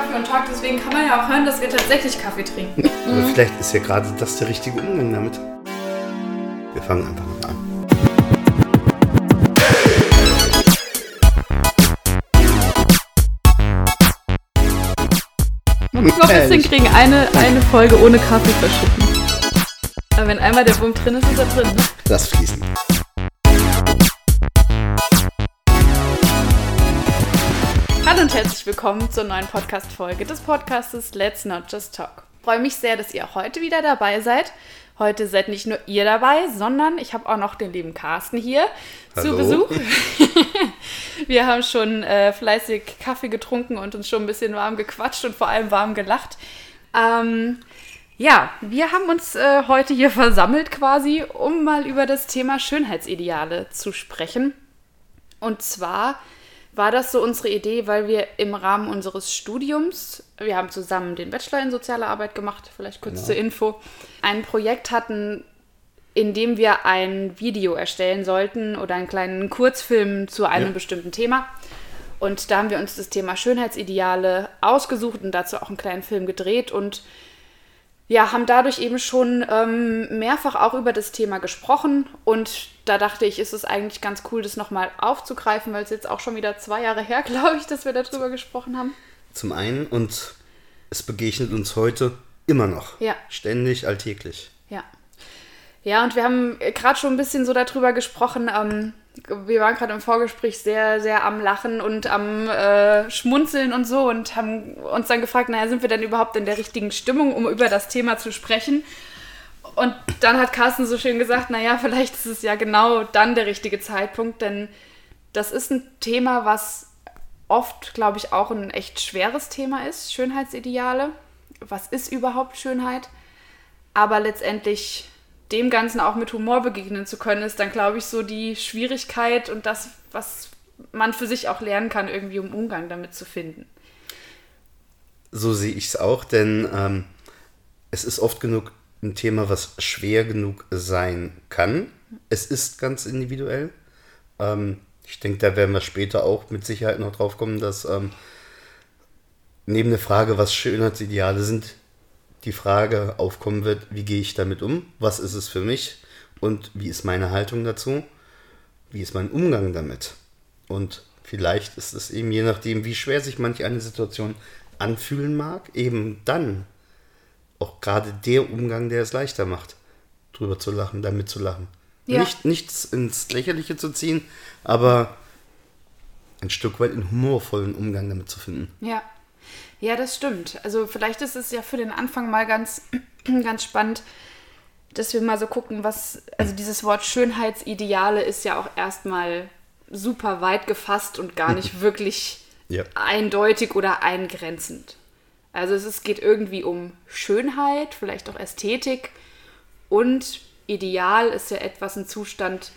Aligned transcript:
Kaffee 0.00 0.16
und 0.16 0.26
Talk, 0.26 0.44
deswegen 0.50 0.80
kann 0.80 0.94
man 0.94 1.06
ja 1.06 1.22
auch 1.22 1.28
hören, 1.28 1.44
dass 1.44 1.60
wir 1.60 1.68
tatsächlich 1.68 2.18
Kaffee 2.22 2.42
trinken. 2.42 2.88
Aber 3.06 3.22
vielleicht 3.34 3.60
ist 3.60 3.74
ja 3.74 3.80
gerade 3.80 4.08
das 4.18 4.38
der 4.38 4.48
richtige 4.48 4.80
Umgang 4.80 5.12
damit. 5.12 5.38
Wir 6.72 6.82
fangen 6.82 7.06
einfach 7.06 7.24
mal 7.26 7.50
an. 7.50 7.56
Man 15.92 16.04
muss 16.04 16.16
noch 16.16 16.30
ein 16.30 16.48
bisschen 16.48 16.62
kriegen, 16.62 16.88
eine, 16.94 17.28
eine 17.36 17.60
Folge 17.70 18.00
ohne 18.02 18.18
Kaffee 18.18 18.52
verschütten. 18.52 19.04
Aber 20.16 20.28
wenn 20.28 20.38
einmal 20.38 20.64
der 20.64 20.80
Wurm 20.80 20.94
drin 20.94 21.16
ist, 21.16 21.30
ist 21.30 21.38
er 21.38 21.44
drin. 21.44 21.76
Ne? 21.76 21.82
Das 22.06 22.28
Fließen. 22.28 22.62
Hallo 28.10 28.22
und 28.22 28.34
herzlich 28.34 28.66
willkommen 28.66 29.08
zur 29.08 29.22
neuen 29.22 29.46
Podcast-Folge 29.46 30.24
des 30.24 30.40
Podcastes 30.40 31.14
Let's 31.14 31.44
Not 31.44 31.70
Just 31.70 31.94
Talk. 31.94 32.24
Ich 32.40 32.44
freue 32.44 32.58
mich 32.58 32.74
sehr, 32.74 32.96
dass 32.96 33.14
ihr 33.14 33.24
auch 33.24 33.36
heute 33.36 33.60
wieder 33.60 33.82
dabei 33.82 34.20
seid. 34.20 34.52
Heute 34.98 35.28
seid 35.28 35.46
nicht 35.46 35.68
nur 35.68 35.78
ihr 35.86 36.04
dabei, 36.04 36.48
sondern 36.48 36.98
ich 36.98 37.14
habe 37.14 37.28
auch 37.28 37.36
noch 37.36 37.54
den 37.54 37.72
lieben 37.72 37.94
Carsten 37.94 38.36
hier 38.36 38.66
Hallo. 39.14 39.30
zu 39.30 39.36
Besuch. 39.36 39.70
Wir 41.28 41.46
haben 41.46 41.62
schon 41.62 42.02
äh, 42.02 42.32
fleißig 42.32 42.98
Kaffee 42.98 43.28
getrunken 43.28 43.78
und 43.78 43.94
uns 43.94 44.08
schon 44.08 44.24
ein 44.24 44.26
bisschen 44.26 44.56
warm 44.56 44.76
gequatscht 44.76 45.24
und 45.24 45.36
vor 45.36 45.46
allem 45.46 45.70
warm 45.70 45.94
gelacht. 45.94 46.36
Ähm, 46.92 47.60
ja, 48.18 48.50
wir 48.60 48.90
haben 48.90 49.08
uns 49.08 49.36
äh, 49.36 49.68
heute 49.68 49.94
hier 49.94 50.10
versammelt 50.10 50.72
quasi, 50.72 51.24
um 51.32 51.62
mal 51.62 51.86
über 51.86 52.06
das 52.06 52.26
Thema 52.26 52.58
Schönheitsideale 52.58 53.70
zu 53.70 53.92
sprechen. 53.92 54.52
Und 55.38 55.62
zwar 55.62 56.18
war 56.72 56.90
das 56.90 57.12
so 57.12 57.22
unsere 57.22 57.48
Idee, 57.48 57.86
weil 57.86 58.06
wir 58.06 58.26
im 58.36 58.54
Rahmen 58.54 58.88
unseres 58.88 59.34
Studiums, 59.34 60.22
wir 60.38 60.56
haben 60.56 60.70
zusammen 60.70 61.16
den 61.16 61.30
Bachelor 61.30 61.62
in 61.62 61.70
soziale 61.70 62.06
Arbeit 62.06 62.34
gemacht, 62.34 62.70
vielleicht 62.74 63.00
kurz 63.00 63.16
Genau. 63.16 63.26
zur 63.26 63.36
Info, 63.36 63.80
ein 64.22 64.42
Projekt 64.42 64.90
hatten, 64.90 65.44
in 66.14 66.32
dem 66.34 66.56
wir 66.56 66.86
ein 66.86 67.38
Video 67.38 67.74
erstellen 67.74 68.24
sollten 68.24 68.76
oder 68.76 68.94
einen 68.94 69.08
kleinen 69.08 69.50
Kurzfilm 69.50 70.28
zu 70.28 70.44
einem 70.46 70.68
Ja. 70.68 70.72
bestimmten 70.72 71.12
Thema. 71.12 71.46
Und 72.18 72.50
da 72.50 72.58
haben 72.58 72.70
wir 72.70 72.78
uns 72.78 72.96
das 72.96 73.08
Thema 73.08 73.36
Schönheitsideale 73.36 74.48
ausgesucht 74.60 75.22
und 75.22 75.32
dazu 75.32 75.56
auch 75.56 75.68
einen 75.68 75.76
kleinen 75.76 76.02
Film 76.02 76.26
gedreht 76.26 76.70
und 76.70 77.02
ja, 78.10 78.32
haben 78.32 78.44
dadurch 78.44 78.80
eben 78.80 78.98
schon 78.98 79.46
ähm, 79.48 80.18
mehrfach 80.18 80.56
auch 80.56 80.74
über 80.74 80.92
das 80.92 81.12
Thema 81.12 81.38
gesprochen 81.38 82.08
und 82.24 82.66
da 82.84 82.98
dachte 82.98 83.24
ich, 83.24 83.38
ist 83.38 83.52
es 83.52 83.64
eigentlich 83.64 84.00
ganz 84.00 84.24
cool, 84.32 84.42
das 84.42 84.56
nochmal 84.56 84.90
aufzugreifen, 84.98 85.72
weil 85.72 85.84
es 85.84 85.90
jetzt 85.90 86.10
auch 86.10 86.18
schon 86.18 86.34
wieder 86.34 86.58
zwei 86.58 86.82
Jahre 86.82 87.02
her, 87.02 87.22
glaube 87.24 87.58
ich, 87.58 87.66
dass 87.66 87.84
wir 87.84 87.92
darüber 87.92 88.28
gesprochen 88.28 88.76
haben. 88.76 88.94
Zum 89.32 89.52
einen 89.52 89.86
und 89.86 90.34
es 90.90 91.04
begegnet 91.04 91.52
uns 91.52 91.76
heute 91.76 92.18
immer 92.48 92.66
noch. 92.66 93.00
Ja. 93.00 93.14
Ständig, 93.28 93.86
alltäglich. 93.86 94.50
Ja. 94.70 94.82
Ja, 95.84 96.02
und 96.02 96.16
wir 96.16 96.24
haben 96.24 96.58
gerade 96.58 96.98
schon 96.98 97.14
ein 97.14 97.16
bisschen 97.16 97.46
so 97.46 97.52
darüber 97.52 97.92
gesprochen. 97.92 98.50
Ähm, 98.52 98.92
wir 99.28 99.60
waren 99.60 99.74
gerade 99.74 99.92
im 99.92 100.00
Vorgespräch 100.00 100.58
sehr, 100.58 101.00
sehr 101.00 101.24
am 101.24 101.40
Lachen 101.40 101.80
und 101.80 102.06
am 102.06 102.48
äh, 102.48 103.10
Schmunzeln 103.10 103.72
und 103.72 103.84
so 103.84 104.08
und 104.08 104.36
haben 104.36 104.74
uns 104.74 105.08
dann 105.08 105.20
gefragt, 105.20 105.48
naja, 105.48 105.68
sind 105.68 105.82
wir 105.82 105.88
denn 105.88 106.02
überhaupt 106.02 106.36
in 106.36 106.44
der 106.44 106.58
richtigen 106.58 106.90
Stimmung, 106.90 107.34
um 107.34 107.48
über 107.48 107.68
das 107.68 107.88
Thema 107.88 108.18
zu 108.18 108.32
sprechen? 108.32 108.84
Und 109.74 109.94
dann 110.20 110.38
hat 110.38 110.52
Carsten 110.52 110.86
so 110.86 110.96
schön 110.96 111.18
gesagt, 111.18 111.50
naja, 111.50 111.78
vielleicht 111.78 112.14
ist 112.14 112.26
es 112.26 112.42
ja 112.42 112.54
genau 112.54 113.04
dann 113.04 113.34
der 113.34 113.46
richtige 113.46 113.80
Zeitpunkt, 113.80 114.42
denn 114.42 114.68
das 115.32 115.52
ist 115.52 115.70
ein 115.70 115.86
Thema, 116.00 116.44
was 116.44 116.88
oft, 117.48 117.94
glaube 117.94 118.18
ich, 118.18 118.32
auch 118.32 118.50
ein 118.50 118.70
echt 118.70 119.00
schweres 119.00 119.48
Thema 119.48 119.86
ist, 119.86 120.12
Schönheitsideale. 120.12 121.10
Was 121.60 121.88
ist 121.88 122.10
überhaupt 122.12 122.56
Schönheit? 122.56 123.08
Aber 123.92 124.20
letztendlich 124.20 125.08
dem 125.52 125.70
Ganzen 125.70 126.00
auch 126.00 126.14
mit 126.14 126.32
Humor 126.32 126.62
begegnen 126.62 127.06
zu 127.06 127.16
können, 127.16 127.42
ist 127.42 127.58
dann, 127.58 127.72
glaube 127.72 127.98
ich, 127.98 128.04
so 128.04 128.22
die 128.22 128.56
Schwierigkeit 128.56 129.48
und 129.48 129.66
das, 129.66 129.90
was 130.12 130.50
man 130.92 131.12
für 131.12 131.26
sich 131.26 131.48
auch 131.48 131.60
lernen 131.60 131.88
kann, 131.88 132.08
irgendwie 132.08 132.38
um 132.38 132.54
Umgang 132.54 132.88
damit 132.88 133.14
zu 133.14 133.24
finden. 133.24 133.66
So 135.32 135.52
sehe 135.52 135.74
ich 135.74 135.86
es 135.86 135.96
auch, 135.96 136.24
denn 136.24 136.68
ähm, 136.72 137.04
es 137.90 138.04
ist 138.04 138.18
oft 138.18 138.40
genug 138.40 138.72
ein 139.02 139.14
Thema, 139.14 139.48
was 139.48 139.74
schwer 139.78 140.24
genug 140.24 140.66
sein 140.70 141.32
kann. 141.48 141.86
Es 142.28 142.46
ist 142.46 142.78
ganz 142.78 143.06
individuell. 143.06 143.70
Ähm, 144.38 144.78
ich 145.06 145.20
denke, 145.20 145.38
da 145.38 145.56
werden 145.56 145.72
wir 145.72 145.80
später 145.80 146.24
auch 146.24 146.50
mit 146.50 146.64
Sicherheit 146.64 146.98
noch 146.98 147.14
drauf 147.14 147.36
kommen, 147.36 147.60
dass 147.60 147.84
ähm, 147.84 148.10
neben 149.66 149.90
der 149.90 149.98
Frage, 149.98 150.38
was 150.38 150.54
Schönheitsideale 150.54 151.42
sind, 151.42 151.74
die 152.44 152.52
Frage 152.52 153.14
aufkommen 153.18 153.64
wird, 153.64 153.86
wie 153.90 154.04
gehe 154.04 154.20
ich 154.20 154.34
damit 154.34 154.62
um? 154.62 154.86
Was 154.98 155.20
ist 155.20 155.34
es 155.34 155.48
für 155.48 155.60
mich? 155.60 155.98
Und 156.40 156.70
wie 156.74 156.88
ist 156.88 157.04
meine 157.04 157.30
Haltung 157.30 157.64
dazu? 157.64 158.02
Wie 158.90 159.02
ist 159.02 159.14
mein 159.14 159.30
Umgang 159.30 159.72
damit? 159.72 160.14
Und 160.68 161.04
vielleicht 161.22 161.76
ist 161.76 161.92
es 161.92 162.10
eben, 162.10 162.32
je 162.32 162.42
nachdem, 162.42 162.84
wie 162.84 162.94
schwer 162.94 163.20
sich 163.20 163.38
manch 163.38 163.64
eine 163.64 163.80
Situation 163.80 164.34
anfühlen 164.78 165.36
mag, 165.36 165.70
eben 165.74 166.22
dann 166.24 166.64
auch 167.58 167.80
gerade 167.80 168.12
der 168.24 168.50
Umgang, 168.50 168.88
der 168.88 169.02
es 169.02 169.12
leichter 169.12 169.44
macht, 169.44 169.76
drüber 170.32 170.58
zu 170.58 170.70
lachen, 170.70 171.02
damit 171.02 171.28
zu 171.28 171.38
lachen. 171.38 171.68
Ja. 172.06 172.20
Nicht, 172.20 172.44
nichts 172.44 172.86
ins 172.86 173.30
Lächerliche 173.30 173.76
zu 173.76 173.90
ziehen, 173.90 174.24
aber 174.64 175.16
ein 176.40 176.50
Stück 176.50 176.80
weit 176.80 176.92
einen 176.92 177.10
humorvollen 177.10 177.74
Umgang 177.74 178.08
damit 178.08 178.30
zu 178.30 178.40
finden. 178.40 178.72
Ja. 178.80 179.02
Ja, 179.80 179.96
das 179.96 180.14
stimmt. 180.16 180.60
Also 180.62 180.86
vielleicht 180.86 181.22
ist 181.22 181.36
es 181.36 181.50
ja 181.50 181.62
für 181.62 181.76
den 181.76 181.90
Anfang 181.90 182.30
mal 182.30 182.46
ganz, 182.46 182.82
ganz 183.42 183.64
spannend, 183.64 184.02
dass 184.92 185.14
wir 185.14 185.22
mal 185.22 185.38
so 185.38 185.46
gucken, 185.46 185.84
was, 185.84 186.22
also 186.36 186.54
dieses 186.54 186.84
Wort 186.84 187.04
Schönheitsideale 187.04 188.22
ist 188.22 188.44
ja 188.44 188.58
auch 188.60 188.68
erstmal 188.76 189.48
super 189.90 190.40
weit 190.40 190.66
gefasst 190.66 191.18
und 191.18 191.36
gar 191.36 191.54
nicht 191.54 191.80
wirklich 191.80 192.44
Ja. 192.68 192.84
eindeutig 192.94 193.74
oder 193.74 194.02
eingrenzend. 194.02 194.96
Also 195.52 195.74
es 195.74 195.84
ist, 195.84 196.04
geht 196.04 196.20
irgendwie 196.20 196.62
um 196.62 196.92
Schönheit, 197.06 197.94
vielleicht 197.94 198.28
auch 198.28 198.36
Ästhetik 198.38 199.10
und 199.88 200.40
Ideal 200.68 201.28
ist 201.28 201.50
ja 201.50 201.56
etwas, 201.56 201.96
ein 201.96 202.06
Zustand, 202.06 202.70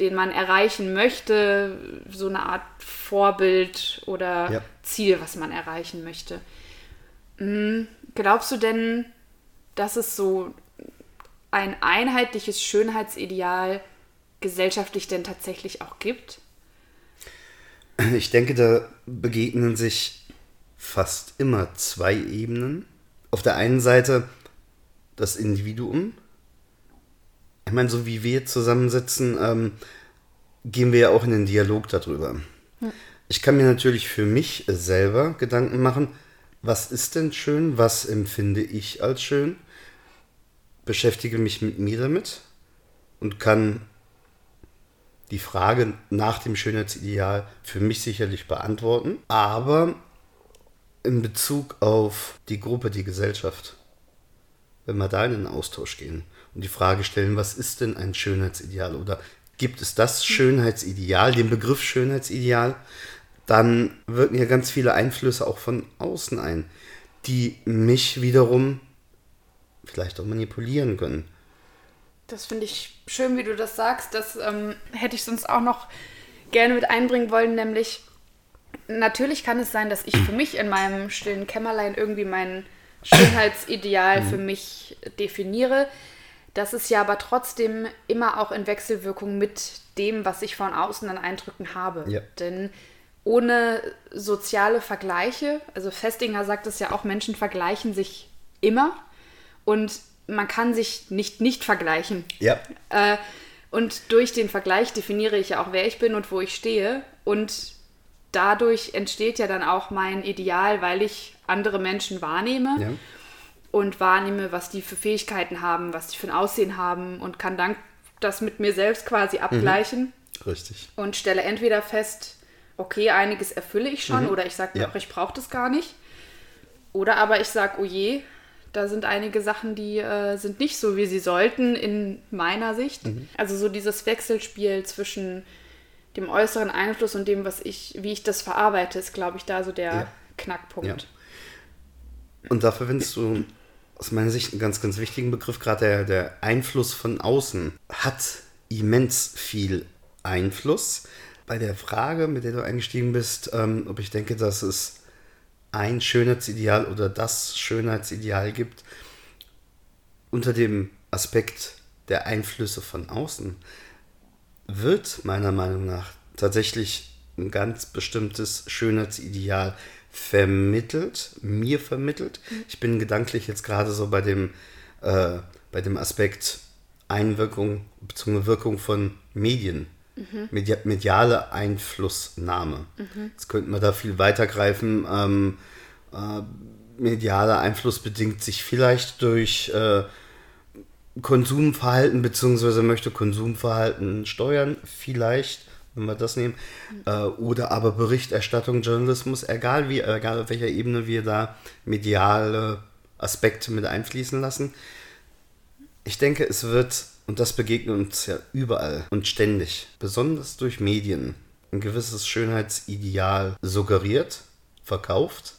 den 0.00 0.14
man 0.14 0.30
erreichen 0.30 0.92
möchte, 0.92 2.02
so 2.10 2.28
eine 2.28 2.44
Art 2.46 2.62
Vorbild 2.78 4.02
oder 4.06 4.50
Ja. 4.50 4.62
Ziel, 4.82 5.20
was 5.20 5.36
man 5.36 5.52
erreichen 5.52 6.04
möchte. 6.04 6.40
Hm, 7.38 7.88
Glaubst 8.16 8.50
du 8.50 8.56
denn, 8.56 9.04
dass 9.74 9.96
es 9.96 10.16
so 10.16 10.54
ein 11.50 11.76
einheitliches 11.82 12.62
Schönheitsideal 12.62 13.80
gesellschaftlich 14.40 15.06
denn 15.06 15.22
tatsächlich 15.22 15.82
auch 15.82 15.98
gibt? 15.98 16.40
Ich 18.14 18.30
denke, 18.30 18.54
da 18.54 18.88
begegnen 19.04 19.76
sich 19.76 20.24
fast 20.78 21.34
immer 21.38 21.74
zwei 21.74 22.14
Ebenen. 22.14 22.86
Auf 23.30 23.42
der 23.42 23.56
einen 23.56 23.80
Seite 23.80 24.28
das 25.16 25.36
Individuum. 25.36 26.14
Ich 27.68 27.72
meine, 27.72 27.90
so 27.90 28.06
wie 28.06 28.22
wir 28.22 28.46
zusammensitzen, 28.46 29.36
ähm, 29.40 29.72
gehen 30.64 30.92
wir 30.92 31.00
ja 31.00 31.08
auch 31.08 31.24
in 31.24 31.32
den 31.32 31.46
Dialog 31.46 31.88
darüber. 31.88 32.40
Ich 33.28 33.42
kann 33.42 33.56
mir 33.56 33.64
natürlich 33.64 34.08
für 34.08 34.24
mich 34.24 34.64
selber 34.68 35.32
Gedanken 35.32 35.82
machen, 35.82 36.08
was 36.62 36.92
ist 36.92 37.16
denn 37.16 37.32
schön, 37.32 37.76
was 37.76 38.04
empfinde 38.04 38.62
ich 38.62 39.02
als 39.02 39.20
schön, 39.20 39.56
beschäftige 40.84 41.38
mich 41.38 41.60
mit 41.60 41.80
mir 41.80 41.98
damit 41.98 42.40
und 43.18 43.40
kann 43.40 43.80
die 45.32 45.40
Frage 45.40 45.94
nach 46.08 46.38
dem 46.38 46.54
Schönheitsideal 46.54 47.48
für 47.64 47.80
mich 47.80 48.00
sicherlich 48.00 48.46
beantworten, 48.46 49.18
aber 49.26 49.96
in 51.02 51.20
Bezug 51.20 51.76
auf 51.80 52.38
die 52.48 52.60
Gruppe, 52.60 52.92
die 52.92 53.02
Gesellschaft, 53.02 53.74
wenn 54.84 54.98
wir 54.98 55.08
da 55.08 55.24
in 55.24 55.32
den 55.32 55.46
Austausch 55.48 55.96
gehen 55.96 56.22
und 56.56 56.62
die 56.62 56.68
Frage 56.68 57.04
stellen, 57.04 57.36
was 57.36 57.52
ist 57.54 57.82
denn 57.82 57.98
ein 57.98 58.14
Schönheitsideal 58.14 58.96
oder 58.96 59.20
gibt 59.58 59.82
es 59.82 59.94
das 59.94 60.24
Schönheitsideal, 60.24 61.32
den 61.32 61.50
Begriff 61.50 61.82
Schönheitsideal, 61.82 62.74
dann 63.44 63.94
wirken 64.06 64.38
ja 64.38 64.46
ganz 64.46 64.70
viele 64.70 64.94
Einflüsse 64.94 65.46
auch 65.46 65.58
von 65.58 65.84
außen 65.98 66.40
ein, 66.40 66.64
die 67.26 67.58
mich 67.66 68.22
wiederum 68.22 68.80
vielleicht 69.84 70.18
auch 70.18 70.24
manipulieren 70.24 70.96
können. 70.96 71.28
Das 72.26 72.46
finde 72.46 72.64
ich 72.64 73.02
schön, 73.06 73.36
wie 73.36 73.44
du 73.44 73.54
das 73.54 73.76
sagst. 73.76 74.14
Das 74.14 74.36
ähm, 74.36 74.74
hätte 74.92 75.14
ich 75.14 75.24
sonst 75.24 75.46
auch 75.48 75.60
noch 75.60 75.88
gerne 76.52 76.72
mit 76.72 76.88
einbringen 76.88 77.30
wollen, 77.30 77.54
nämlich 77.54 78.02
natürlich 78.88 79.44
kann 79.44 79.60
es 79.60 79.72
sein, 79.72 79.90
dass 79.90 80.06
ich 80.06 80.16
für 80.16 80.32
mich 80.32 80.56
in 80.56 80.70
meinem 80.70 81.10
stillen 81.10 81.46
Kämmerlein 81.46 81.94
irgendwie 81.94 82.24
mein 82.24 82.64
Schönheitsideal 83.02 84.22
für 84.22 84.38
mich 84.38 84.96
definiere. 85.18 85.86
Das 86.56 86.72
ist 86.72 86.88
ja 86.88 87.02
aber 87.02 87.18
trotzdem 87.18 87.86
immer 88.06 88.40
auch 88.40 88.50
in 88.50 88.66
Wechselwirkung 88.66 89.36
mit 89.36 89.72
dem, 89.98 90.24
was 90.24 90.40
ich 90.40 90.56
von 90.56 90.72
außen 90.72 91.06
an 91.06 91.18
Eindrücken 91.18 91.74
habe. 91.74 92.06
Ja. 92.08 92.20
Denn 92.38 92.70
ohne 93.24 93.82
soziale 94.10 94.80
Vergleiche. 94.80 95.60
Also 95.74 95.90
Festinger 95.90 96.46
sagt 96.46 96.66
es 96.66 96.78
ja 96.78 96.92
auch, 96.92 97.04
Menschen 97.04 97.34
vergleichen 97.34 97.92
sich 97.92 98.30
immer 98.62 98.96
und 99.66 100.00
man 100.26 100.48
kann 100.48 100.72
sich 100.72 101.10
nicht 101.10 101.42
nicht 101.42 101.62
vergleichen. 101.62 102.24
Ja. 102.38 102.58
Äh, 102.88 103.18
und 103.70 104.10
durch 104.10 104.32
den 104.32 104.48
Vergleich 104.48 104.94
definiere 104.94 105.36
ich 105.36 105.50
ja 105.50 105.62
auch, 105.62 105.72
wer 105.72 105.86
ich 105.86 105.98
bin 105.98 106.14
und 106.14 106.32
wo 106.32 106.40
ich 106.40 106.54
stehe. 106.54 107.02
Und 107.24 107.72
dadurch 108.32 108.94
entsteht 108.94 109.38
ja 109.38 109.46
dann 109.46 109.62
auch 109.62 109.90
mein 109.90 110.24
Ideal, 110.24 110.80
weil 110.80 111.02
ich 111.02 111.36
andere 111.46 111.78
Menschen 111.78 112.22
wahrnehme 112.22 112.76
Ja. 112.80 112.88
Und 113.76 114.00
wahrnehme, 114.00 114.52
was 114.52 114.70
die 114.70 114.80
für 114.80 114.96
Fähigkeiten 114.96 115.60
haben, 115.60 115.92
was 115.92 116.06
die 116.06 116.16
für 116.16 116.28
ein 116.28 116.32
Aussehen 116.32 116.78
haben 116.78 117.20
und 117.20 117.38
kann 117.38 117.58
dann 117.58 117.76
das 118.20 118.40
mit 118.40 118.58
mir 118.58 118.72
selbst 118.72 119.04
quasi 119.04 119.36
abgleichen 119.38 120.14
Richtig. 120.46 120.88
und 120.96 121.14
stelle 121.14 121.42
entweder 121.42 121.82
fest, 121.82 122.36
okay, 122.78 123.10
einiges 123.10 123.52
erfülle 123.52 123.90
ich 123.90 124.06
schon 124.06 124.28
oder 124.30 124.46
ich 124.46 124.54
sage 124.54 124.78
Ja. 124.78 124.90
ich 124.94 125.10
brauche 125.10 125.34
das 125.34 125.50
gar 125.50 125.68
nicht. 125.68 125.94
Oder 126.94 127.18
aber 127.18 127.38
ich 127.42 127.48
sage, 127.48 127.74
oh 127.78 127.84
je, 127.84 128.22
da 128.72 128.88
sind 128.88 129.04
einige 129.04 129.42
Sachen, 129.42 129.74
die 129.74 129.98
äh, 129.98 130.38
sind 130.38 130.58
nicht 130.58 130.78
so, 130.78 130.96
wie 130.96 131.04
sie 131.04 131.18
sollten 131.18 131.76
in 131.76 132.22
meiner 132.30 132.74
Sicht. 132.74 133.02
Also 133.36 133.58
so 133.58 133.68
dieses 133.68 134.06
Wechselspiel 134.06 134.84
zwischen 134.86 135.42
dem 136.16 136.30
äußeren 136.30 136.70
Einfluss 136.70 137.14
und 137.14 137.28
dem, 137.28 137.44
was 137.44 137.60
ich, 137.60 137.94
wie 137.98 138.12
ich 138.12 138.22
das 138.22 138.40
verarbeite, 138.40 138.98
ist, 138.98 139.12
glaube 139.12 139.36
ich, 139.36 139.44
da 139.44 139.62
so 139.62 139.72
der 139.72 139.92
Ja. 139.92 140.06
Knackpunkt. 140.38 140.88
Ja. 141.02 141.08
Und 142.48 142.64
da 142.64 142.72
verwendest 142.72 143.14
du 143.16 143.44
aus 143.98 144.12
meiner 144.12 144.30
Sicht 144.30 144.52
einen 144.52 144.60
ganz, 144.60 144.80
ganz 144.80 144.98
wichtigen 144.98 145.30
Begriff, 145.30 145.58
gerade 145.58 145.86
der, 145.86 146.04
der 146.04 146.42
Einfluss 146.42 146.92
von 146.92 147.20
außen 147.20 147.72
hat 147.88 148.22
immens 148.68 149.32
viel 149.34 149.86
Einfluss. 150.22 151.04
Bei 151.46 151.58
der 151.58 151.74
Frage, 151.74 152.28
mit 152.28 152.44
der 152.44 152.52
du 152.52 152.62
eingestiegen 152.62 153.12
bist, 153.12 153.50
ähm, 153.52 153.86
ob 153.88 153.98
ich 153.98 154.10
denke, 154.10 154.36
dass 154.36 154.62
es 154.62 155.00
ein 155.72 156.00
Schönheitsideal 156.00 156.86
oder 156.86 157.08
das 157.08 157.56
Schönheitsideal 157.56 158.52
gibt, 158.52 158.84
unter 160.30 160.52
dem 160.52 160.90
Aspekt 161.10 161.76
der 162.08 162.26
Einflüsse 162.26 162.80
von 162.80 163.08
außen, 163.08 163.56
wird 164.66 165.24
meiner 165.24 165.52
Meinung 165.52 165.86
nach 165.86 166.12
tatsächlich 166.36 167.16
ein 167.38 167.50
ganz 167.50 167.86
bestimmtes 167.86 168.64
Schönheitsideal 168.66 169.76
vermittelt, 170.16 171.36
mir 171.42 171.78
vermittelt. 171.78 172.40
Ich 172.68 172.80
bin 172.80 172.98
gedanklich 172.98 173.46
jetzt 173.46 173.62
gerade 173.62 173.92
so 173.92 174.08
bei 174.08 174.20
dem, 174.20 174.50
äh, 175.02 175.38
bei 175.70 175.80
dem 175.80 175.96
Aspekt 175.96 176.60
Einwirkung 177.08 177.84
bzw. 178.00 178.46
Wirkung 178.46 178.78
von 178.78 179.12
Medien. 179.34 179.86
Media 180.50 180.78
mediale 180.84 181.52
Einflussnahme. 181.52 182.86
Jetzt 183.32 183.48
könnten 183.48 183.70
wir 183.70 183.80
da 183.80 183.92
viel 183.92 184.18
weitergreifen. 184.18 185.06
Ähm, 185.10 185.58
äh, 186.12 186.40
medialer 186.96 187.58
Einfluss 187.58 187.98
bedingt 187.98 188.42
sich 188.42 188.64
vielleicht 188.64 189.20
durch 189.20 189.68
äh, 189.74 190.04
Konsumverhalten 191.20 192.22
beziehungsweise 192.22 192.82
möchte 192.82 193.10
Konsumverhalten 193.10 194.24
steuern, 194.24 194.78
vielleicht, 194.84 195.66
wenn 195.96 196.04
wir 196.04 196.14
das 196.14 196.36
nehmen, 196.36 196.54
äh, 197.06 197.22
oder 197.22 197.72
aber 197.72 197.92
Berichterstattung, 197.92 198.82
Journalismus, 198.82 199.48
egal 199.48 199.88
wie, 199.88 200.00
egal 200.00 200.40
auf 200.40 200.50
welcher 200.50 200.68
Ebene 200.68 201.06
wir 201.06 201.22
da 201.22 201.56
mediale 201.84 202.82
Aspekte 203.18 203.72
mit 203.72 203.86
einfließen 203.86 204.40
lassen. 204.40 204.74
Ich 206.04 206.18
denke, 206.18 206.44
es 206.48 206.64
wird, 206.64 207.06
und 207.26 207.40
das 207.40 207.54
begegnet 207.54 207.96
uns 207.96 208.26
ja 208.26 208.38
überall 208.52 209.04
und 209.10 209.26
ständig, 209.26 209.88
besonders 209.98 210.56
durch 210.56 210.78
Medien, 210.78 211.34
ein 211.72 211.80
gewisses 211.80 212.26
Schönheitsideal 212.26 213.56
suggeriert, 213.62 214.42
verkauft. 214.84 215.54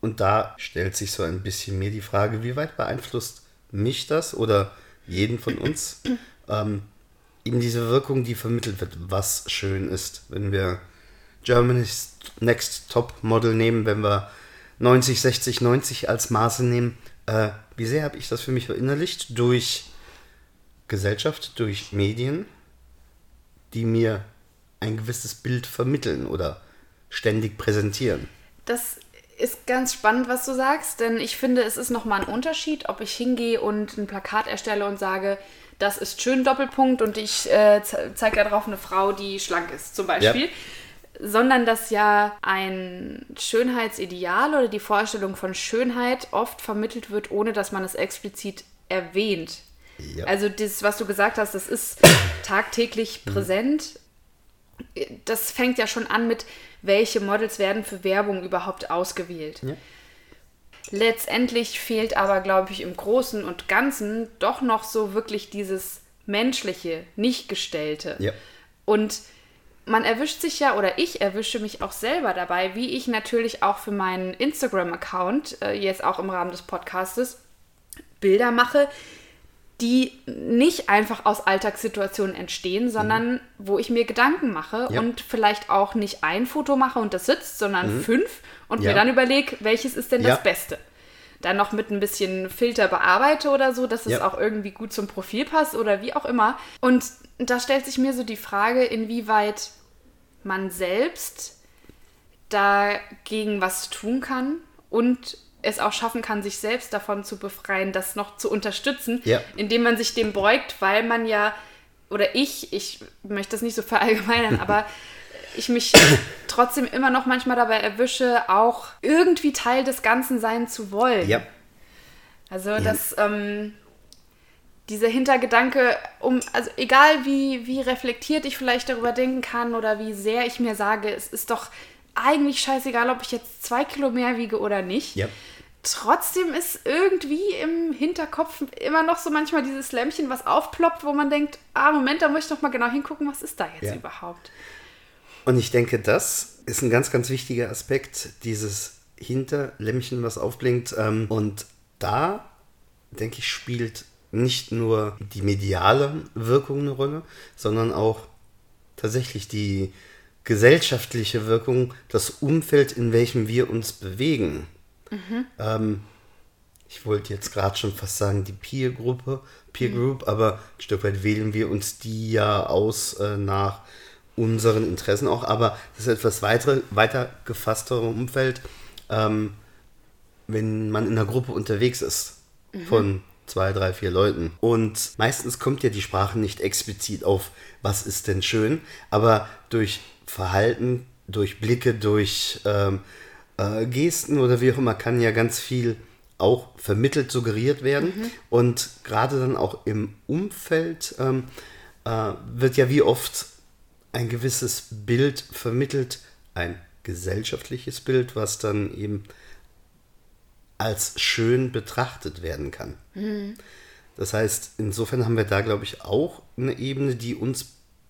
Und 0.00 0.20
da 0.20 0.54
stellt 0.58 0.96
sich 0.96 1.12
so 1.12 1.22
ein 1.22 1.42
bisschen 1.42 1.78
mir 1.78 1.90
die 1.90 2.00
Frage, 2.00 2.42
wie 2.42 2.56
weit 2.56 2.76
beeinflusst 2.76 3.42
mich 3.70 4.06
das 4.06 4.34
oder 4.34 4.72
jeden 5.06 5.38
von 5.38 5.56
uns 5.58 6.02
ähm, 6.48 6.82
eben 7.44 7.60
diese 7.60 7.88
Wirkung, 7.88 8.24
die 8.24 8.34
vermittelt 8.34 8.80
wird, 8.80 8.96
was 8.98 9.44
schön 9.46 9.88
ist, 9.88 10.22
wenn 10.28 10.52
wir 10.52 10.80
Germany's 11.42 12.14
Next 12.40 12.90
Top 12.90 13.14
Model 13.22 13.54
nehmen, 13.54 13.86
wenn 13.86 14.02
wir 14.02 14.30
90, 14.78 15.20
60, 15.20 15.60
90 15.60 16.08
als 16.08 16.30
Maße 16.30 16.64
nehmen. 16.64 16.98
Äh, 17.26 17.50
wie 17.76 17.86
sehr 17.86 18.04
habe 18.04 18.18
ich 18.18 18.28
das 18.28 18.40
für 18.40 18.52
mich 18.52 18.66
verinnerlicht? 18.66 19.38
Durch 19.38 19.84
Gesellschaft, 20.88 21.58
durch 21.58 21.92
Medien, 21.92 22.46
die 23.74 23.84
mir 23.84 24.24
ein 24.80 24.96
gewisses 24.96 25.34
Bild 25.34 25.66
vermitteln 25.66 26.26
oder 26.26 26.60
ständig 27.10 27.58
präsentieren. 27.58 28.28
Das 28.64 28.96
ist 29.38 29.66
ganz 29.66 29.94
spannend, 29.94 30.28
was 30.28 30.44
du 30.44 30.54
sagst, 30.54 31.00
denn 31.00 31.18
ich 31.18 31.36
finde, 31.36 31.62
es 31.62 31.76
ist 31.76 31.90
nochmal 31.90 32.22
ein 32.22 32.28
Unterschied, 32.28 32.88
ob 32.88 33.00
ich 33.00 33.12
hingehe 33.12 33.60
und 33.60 33.96
ein 33.96 34.06
Plakat 34.06 34.46
erstelle 34.46 34.86
und 34.86 34.98
sage, 34.98 35.38
das 35.80 35.98
ist 35.98 36.22
schön, 36.22 36.44
Doppelpunkt, 36.44 37.02
und 37.02 37.16
ich 37.18 37.50
äh, 37.50 37.82
ze- 37.82 38.12
zeige 38.14 38.36
da 38.36 38.44
drauf 38.44 38.66
eine 38.68 38.76
Frau, 38.76 39.10
die 39.12 39.40
schlank 39.40 39.72
ist, 39.74 39.96
zum 39.96 40.06
Beispiel. 40.06 40.48
Sondern 41.22 41.66
dass 41.66 41.90
ja 41.90 42.36
ein 42.40 43.26
Schönheitsideal 43.38 44.50
oder 44.50 44.68
die 44.68 44.78
Vorstellung 44.80 45.36
von 45.36 45.54
Schönheit 45.54 46.28
oft 46.30 46.60
vermittelt 46.62 47.10
wird, 47.10 47.30
ohne 47.30 47.52
dass 47.52 47.72
man 47.72 47.82
es 47.84 47.94
explizit 47.94 48.64
erwähnt. 48.88 49.58
Ja. 50.16 50.24
Also 50.26 50.48
das, 50.48 50.82
was 50.82 50.96
du 50.96 51.04
gesagt 51.04 51.36
hast, 51.36 51.54
das 51.54 51.66
ist 51.68 51.98
tagtäglich 52.42 53.24
präsent. 53.26 53.98
Das 55.26 55.50
fängt 55.50 55.76
ja 55.78 55.86
schon 55.86 56.06
an 56.06 56.26
mit, 56.26 56.46
welche 56.80 57.20
Models 57.20 57.58
werden 57.58 57.84
für 57.84 58.02
Werbung 58.02 58.42
überhaupt 58.42 58.90
ausgewählt. 58.90 59.60
Ja. 59.62 59.74
Letztendlich 60.90 61.78
fehlt 61.80 62.16
aber, 62.16 62.40
glaube 62.40 62.72
ich, 62.72 62.80
im 62.80 62.96
Großen 62.96 63.44
und 63.44 63.68
Ganzen 63.68 64.28
doch 64.38 64.60
noch 64.60 64.84
so 64.84 65.14
wirklich 65.14 65.50
dieses 65.50 66.00
menschliche, 66.26 67.04
nicht 67.16 67.48
gestellte. 67.48 68.16
Ja. 68.18 68.32
Und 68.84 69.20
man 69.86 70.04
erwischt 70.04 70.40
sich 70.40 70.60
ja, 70.60 70.76
oder 70.76 70.98
ich 70.98 71.20
erwische 71.20 71.58
mich 71.58 71.82
auch 71.82 71.92
selber 71.92 72.32
dabei, 72.34 72.74
wie 72.74 72.90
ich 72.90 73.06
natürlich 73.08 73.62
auch 73.62 73.78
für 73.78 73.90
meinen 73.92 74.34
Instagram-Account, 74.34 75.62
äh, 75.62 75.72
jetzt 75.72 76.04
auch 76.04 76.18
im 76.18 76.30
Rahmen 76.30 76.50
des 76.50 76.62
Podcastes, 76.62 77.38
Bilder 78.20 78.50
mache, 78.50 78.88
die 79.80 80.12
nicht 80.26 80.88
einfach 80.90 81.24
aus 81.24 81.46
Alltagssituationen 81.46 82.36
entstehen, 82.36 82.90
sondern 82.90 83.40
wo 83.56 83.78
ich 83.78 83.88
mir 83.88 84.04
Gedanken 84.04 84.52
mache 84.52 84.88
Ja. 84.90 85.00
und 85.00 85.20
vielleicht 85.22 85.70
auch 85.70 85.94
nicht 85.94 86.22
ein 86.22 86.46
Foto 86.46 86.76
mache 86.76 86.98
und 86.98 87.14
das 87.14 87.26
sitzt, 87.26 87.58
sondern 87.58 88.02
fünf 88.02 88.40
und 88.70 88.82
Ja. 88.82 88.90
mir 88.90 88.94
dann 88.94 89.08
überlege, 89.08 89.56
welches 89.60 89.94
ist 89.96 90.10
denn 90.12 90.22
Ja. 90.22 90.30
das 90.30 90.42
Beste. 90.42 90.78
Dann 91.42 91.56
noch 91.56 91.72
mit 91.72 91.90
ein 91.90 92.00
bisschen 92.00 92.50
Filter 92.50 92.88
bearbeite 92.88 93.50
oder 93.50 93.72
so, 93.74 93.86
dass 93.86 94.04
es 94.06 94.20
auch 94.20 94.36
irgendwie 94.38 94.70
gut 94.72 94.92
zum 94.92 95.06
Profil 95.06 95.44
passt 95.46 95.74
oder 95.74 96.02
wie 96.02 96.14
auch 96.14 96.24
immer. 96.26 96.58
Und 96.80 97.04
da 97.38 97.58
stellt 97.60 97.86
sich 97.86 97.96
mir 97.98 98.12
so 98.12 98.24
die 98.24 98.36
Frage, 98.36 98.84
inwieweit 98.84 99.70
man 100.44 100.70
selbst 100.70 101.56
dagegen 102.48 103.60
was 103.60 103.90
tun 103.90 104.20
kann 104.20 104.56
und 104.90 105.36
es 105.62 105.78
auch 105.78 105.92
schaffen 105.92 106.22
kann, 106.22 106.42
sich 106.42 106.58
selbst 106.58 106.92
davon 106.92 107.22
zu 107.22 107.38
befreien, 107.38 107.92
das 107.92 108.16
noch 108.16 108.36
zu 108.38 108.50
unterstützen, 108.50 109.20
Ja. 109.24 109.40
indem 109.56 109.82
man 109.82 109.96
sich 109.96 110.14
dem 110.14 110.32
beugt, 110.32 110.76
weil 110.80 111.02
man 111.04 111.26
ja, 111.26 111.54
oder 112.08 112.34
ich, 112.34 112.72
ich 112.72 113.00
möchte 113.22 113.52
das 113.52 113.62
nicht 113.62 113.74
so 113.74 113.82
verallgemeinern, 113.82 114.58
aber 114.60 114.86
ich 115.56 115.68
mich 115.68 115.92
trotzdem 116.48 116.86
immer 116.86 117.10
noch 117.10 117.26
manchmal 117.26 117.56
dabei 117.56 117.78
erwische, 117.78 118.48
auch 118.48 118.88
irgendwie 119.02 119.52
Teil 119.52 119.84
des 119.84 120.02
Ganzen 120.02 120.40
sein 120.40 120.68
zu 120.68 120.90
wollen. 120.90 121.28
Ja. 121.28 121.42
Also 122.50 122.78
das, 122.78 123.14
ähm, 123.18 123.74
dieser 124.88 125.08
Hintergedanke, 125.08 125.96
um, 126.18 126.40
also 126.52 126.68
egal 126.76 127.24
wie, 127.24 127.66
wie 127.66 127.80
reflektiert 127.80 128.44
ich 128.44 128.56
vielleicht 128.58 128.88
darüber 128.88 129.12
denken 129.12 129.40
kann 129.40 129.74
oder 129.74 130.00
wie 130.00 130.12
sehr 130.12 130.46
ich 130.46 130.58
mir 130.58 130.74
sage, 130.74 131.14
es 131.14 131.28
ist 131.28 131.50
doch 131.50 131.68
eigentlich 132.16 132.60
scheißegal, 132.60 133.08
ob 133.08 133.22
ich 133.22 133.30
jetzt 133.30 133.62
zwei 133.62 133.84
Kilo 133.84 134.10
mehr 134.10 134.36
wiege 134.36 134.58
oder 134.58 134.82
nicht. 134.82 135.14
Ja. 135.14 135.28
Trotzdem 135.82 136.52
ist 136.52 136.80
irgendwie 136.84 137.52
im 137.62 137.92
Hinterkopf 137.92 138.62
immer 138.80 139.02
noch 139.02 139.16
so 139.16 139.30
manchmal 139.30 139.62
dieses 139.62 139.92
Lämpchen, 139.92 140.28
was 140.28 140.46
aufploppt, 140.46 141.04
wo 141.04 141.12
man 141.12 141.30
denkt, 141.30 141.58
ah, 141.72 141.92
Moment, 141.92 142.20
da 142.20 142.28
muss 142.28 142.44
ich 142.44 142.50
noch 142.50 142.60
mal 142.60 142.68
genau 142.68 142.90
hingucken, 142.90 143.30
was 143.30 143.42
ist 143.42 143.58
da 143.60 143.68
jetzt 143.80 143.90
Ja. 143.90 143.94
überhaupt? 143.94 144.50
Und 145.50 145.58
ich 145.58 145.72
denke, 145.72 145.98
das 145.98 146.60
ist 146.66 146.80
ein 146.80 146.90
ganz, 146.90 147.10
ganz 147.10 147.28
wichtiger 147.28 147.70
Aspekt, 147.70 148.44
dieses 148.44 148.98
Hinterlämmchen, 149.16 150.22
was 150.22 150.38
aufblinkt. 150.38 150.94
Ähm, 150.96 151.26
und 151.28 151.66
da, 151.98 152.48
denke 153.10 153.40
ich, 153.40 153.48
spielt 153.48 154.04
nicht 154.30 154.70
nur 154.70 155.18
die 155.34 155.42
mediale 155.42 156.22
Wirkung 156.34 156.78
eine 156.78 156.90
Rolle, 156.90 157.22
sondern 157.56 157.92
auch 157.92 158.28
tatsächlich 158.94 159.48
die 159.48 159.92
gesellschaftliche 160.44 161.48
Wirkung, 161.48 161.94
das 162.06 162.30
Umfeld, 162.30 162.92
in 162.92 163.12
welchem 163.12 163.48
wir 163.48 163.70
uns 163.70 163.90
bewegen. 163.90 164.68
Ähm, 165.58 166.02
ich 166.88 167.04
wollte 167.04 167.34
jetzt 167.34 167.52
gerade 167.52 167.76
schon 167.76 167.92
fast 167.92 168.18
sagen, 168.18 168.44
die 168.44 168.52
Peer-Gruppe, 168.52 169.40
Peer 169.72 169.88
Group, 169.88 170.28
aber 170.28 170.60
ein 170.78 170.80
Stück 170.80 171.02
weit 171.02 171.24
wählen 171.24 171.54
wir 171.54 171.68
uns 171.68 171.98
die 171.98 172.30
ja 172.30 172.64
aus 172.66 173.14
äh, 173.14 173.36
nach 173.36 173.80
unseren 174.36 174.84
Interessen 174.84 175.28
auch, 175.28 175.44
aber 175.44 175.76
das 175.96 176.06
ist 176.06 176.18
etwas 176.18 176.42
weitere, 176.42 176.82
weiter 176.90 177.30
gefasstere 177.44 178.00
Umfeld, 178.00 178.60
ähm, 179.08 179.54
wenn 180.46 180.90
man 180.90 181.06
in 181.06 181.12
einer 181.12 181.26
Gruppe 181.26 181.52
unterwegs 181.52 182.02
ist 182.02 182.38
von 182.88 183.22
zwei, 183.46 183.72
drei, 183.72 183.92
vier 183.92 184.10
Leuten. 184.10 184.52
Und 184.60 185.12
meistens 185.18 185.58
kommt 185.58 185.82
ja 185.82 185.90
die 185.90 186.02
Sprache 186.02 186.38
nicht 186.38 186.60
explizit 186.60 187.24
auf, 187.24 187.50
was 187.82 188.06
ist 188.06 188.28
denn 188.28 188.42
schön, 188.42 188.80
aber 189.10 189.48
durch 189.68 190.00
Verhalten, 190.26 191.06
durch 191.26 191.60
Blicke, 191.60 191.94
durch 191.94 192.60
ähm, 192.64 193.00
äh, 193.56 193.86
Gesten 193.86 194.38
oder 194.38 194.60
wie 194.60 194.72
auch 194.72 194.78
immer 194.78 194.94
kann 194.94 195.20
ja 195.20 195.32
ganz 195.32 195.58
viel 195.58 195.96
auch 196.38 196.68
vermittelt, 196.76 197.30
suggeriert 197.30 197.82
werden. 197.82 198.12
Und 198.48 198.90
gerade 199.04 199.38
dann 199.38 199.56
auch 199.56 199.86
im 199.86 200.14
Umfeld 200.26 201.14
ähm, 201.18 201.44
äh, 202.04 202.32
wird 202.54 202.76
ja 202.76 202.88
wie 202.88 203.02
oft 203.02 203.46
ein 204.12 204.28
gewisses 204.28 204.84
Bild 204.90 205.40
vermittelt, 205.40 206.20
ein 206.54 206.80
gesellschaftliches 207.02 208.00
Bild, 208.00 208.36
was 208.36 208.58
dann 208.58 208.94
eben 208.94 209.24
als 210.78 211.20
schön 211.20 211.72
betrachtet 211.72 212.42
werden 212.42 212.70
kann. 212.70 212.96
Das 214.16 214.32
heißt, 214.32 214.72
insofern 214.78 215.24
haben 215.24 215.36
wir 215.36 215.44
da, 215.44 215.60
glaube 215.60 215.84
ich, 215.84 216.02
auch 216.02 216.42
eine 216.56 216.78
Ebene, 216.78 217.16
die 217.16 217.34
uns 217.34 217.66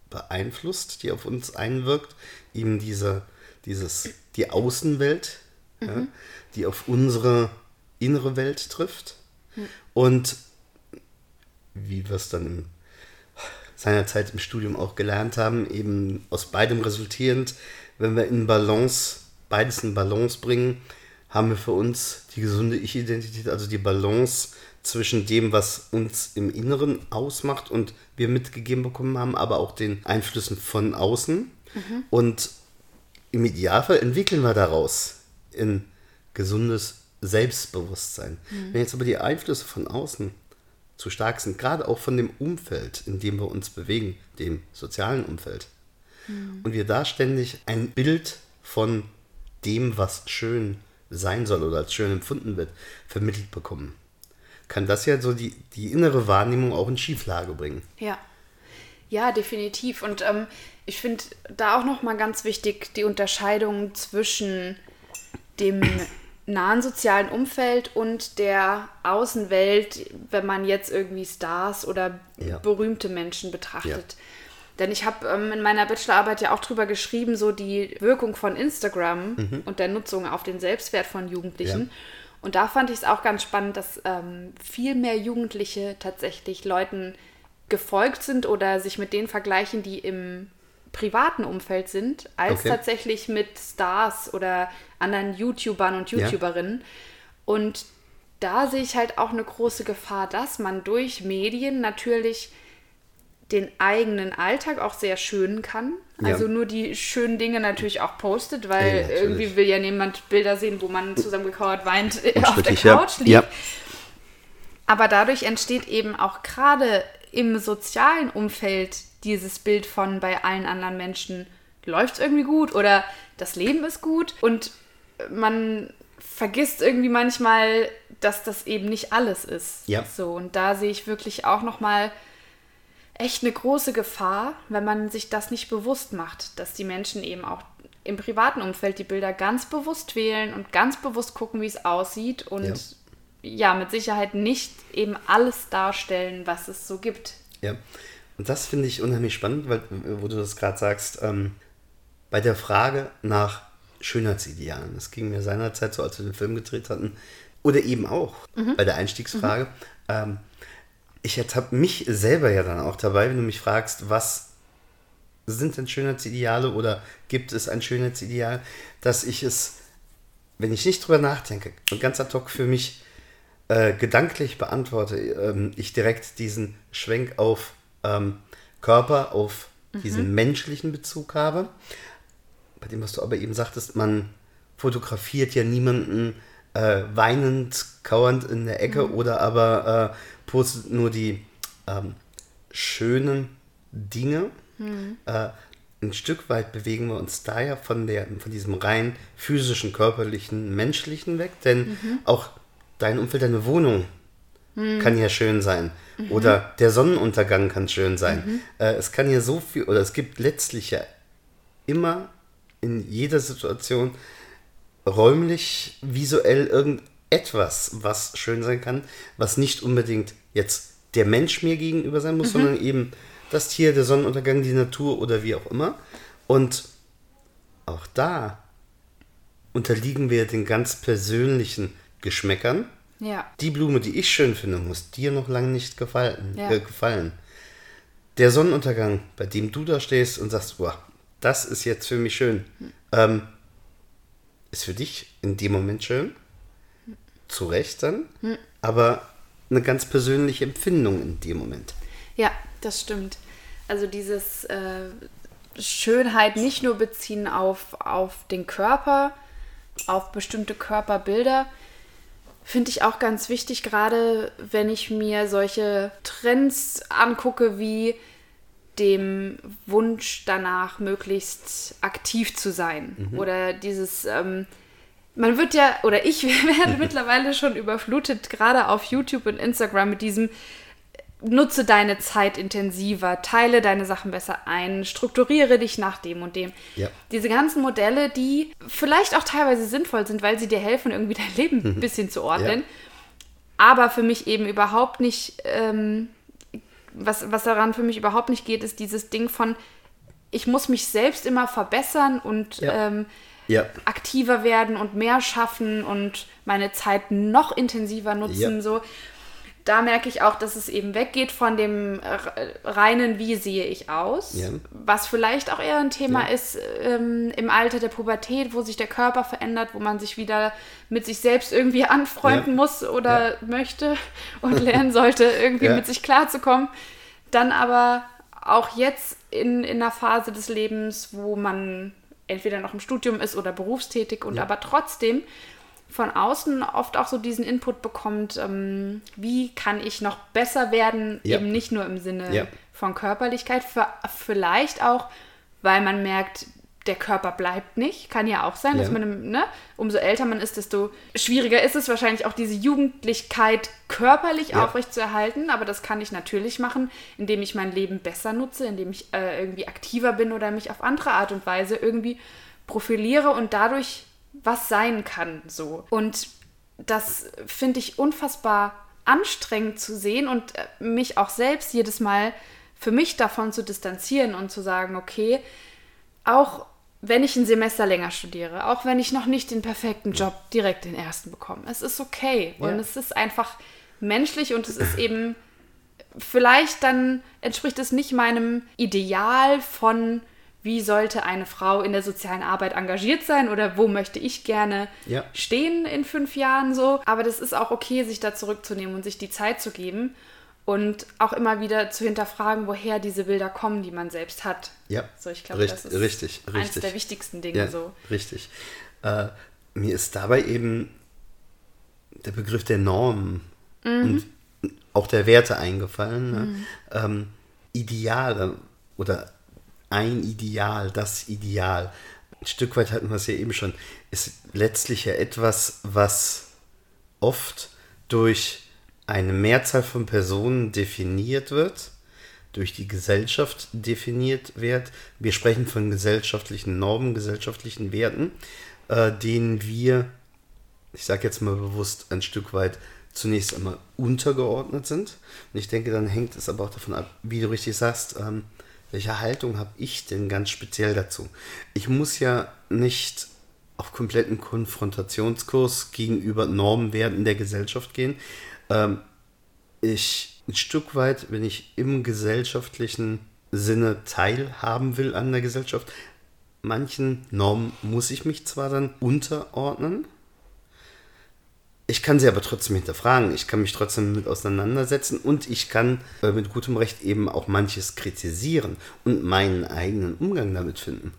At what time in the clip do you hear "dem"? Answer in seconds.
25.24-25.52, 42.18-42.28, 43.20-43.40, 44.38-44.62, 49.64-49.96, 65.58-65.80, 182.86-183.02, 239.46-239.72, 245.56-245.72, 251.40-251.58, 268.98-269.58, 286.18-286.42, 286.56-286.72, 311.76-312.20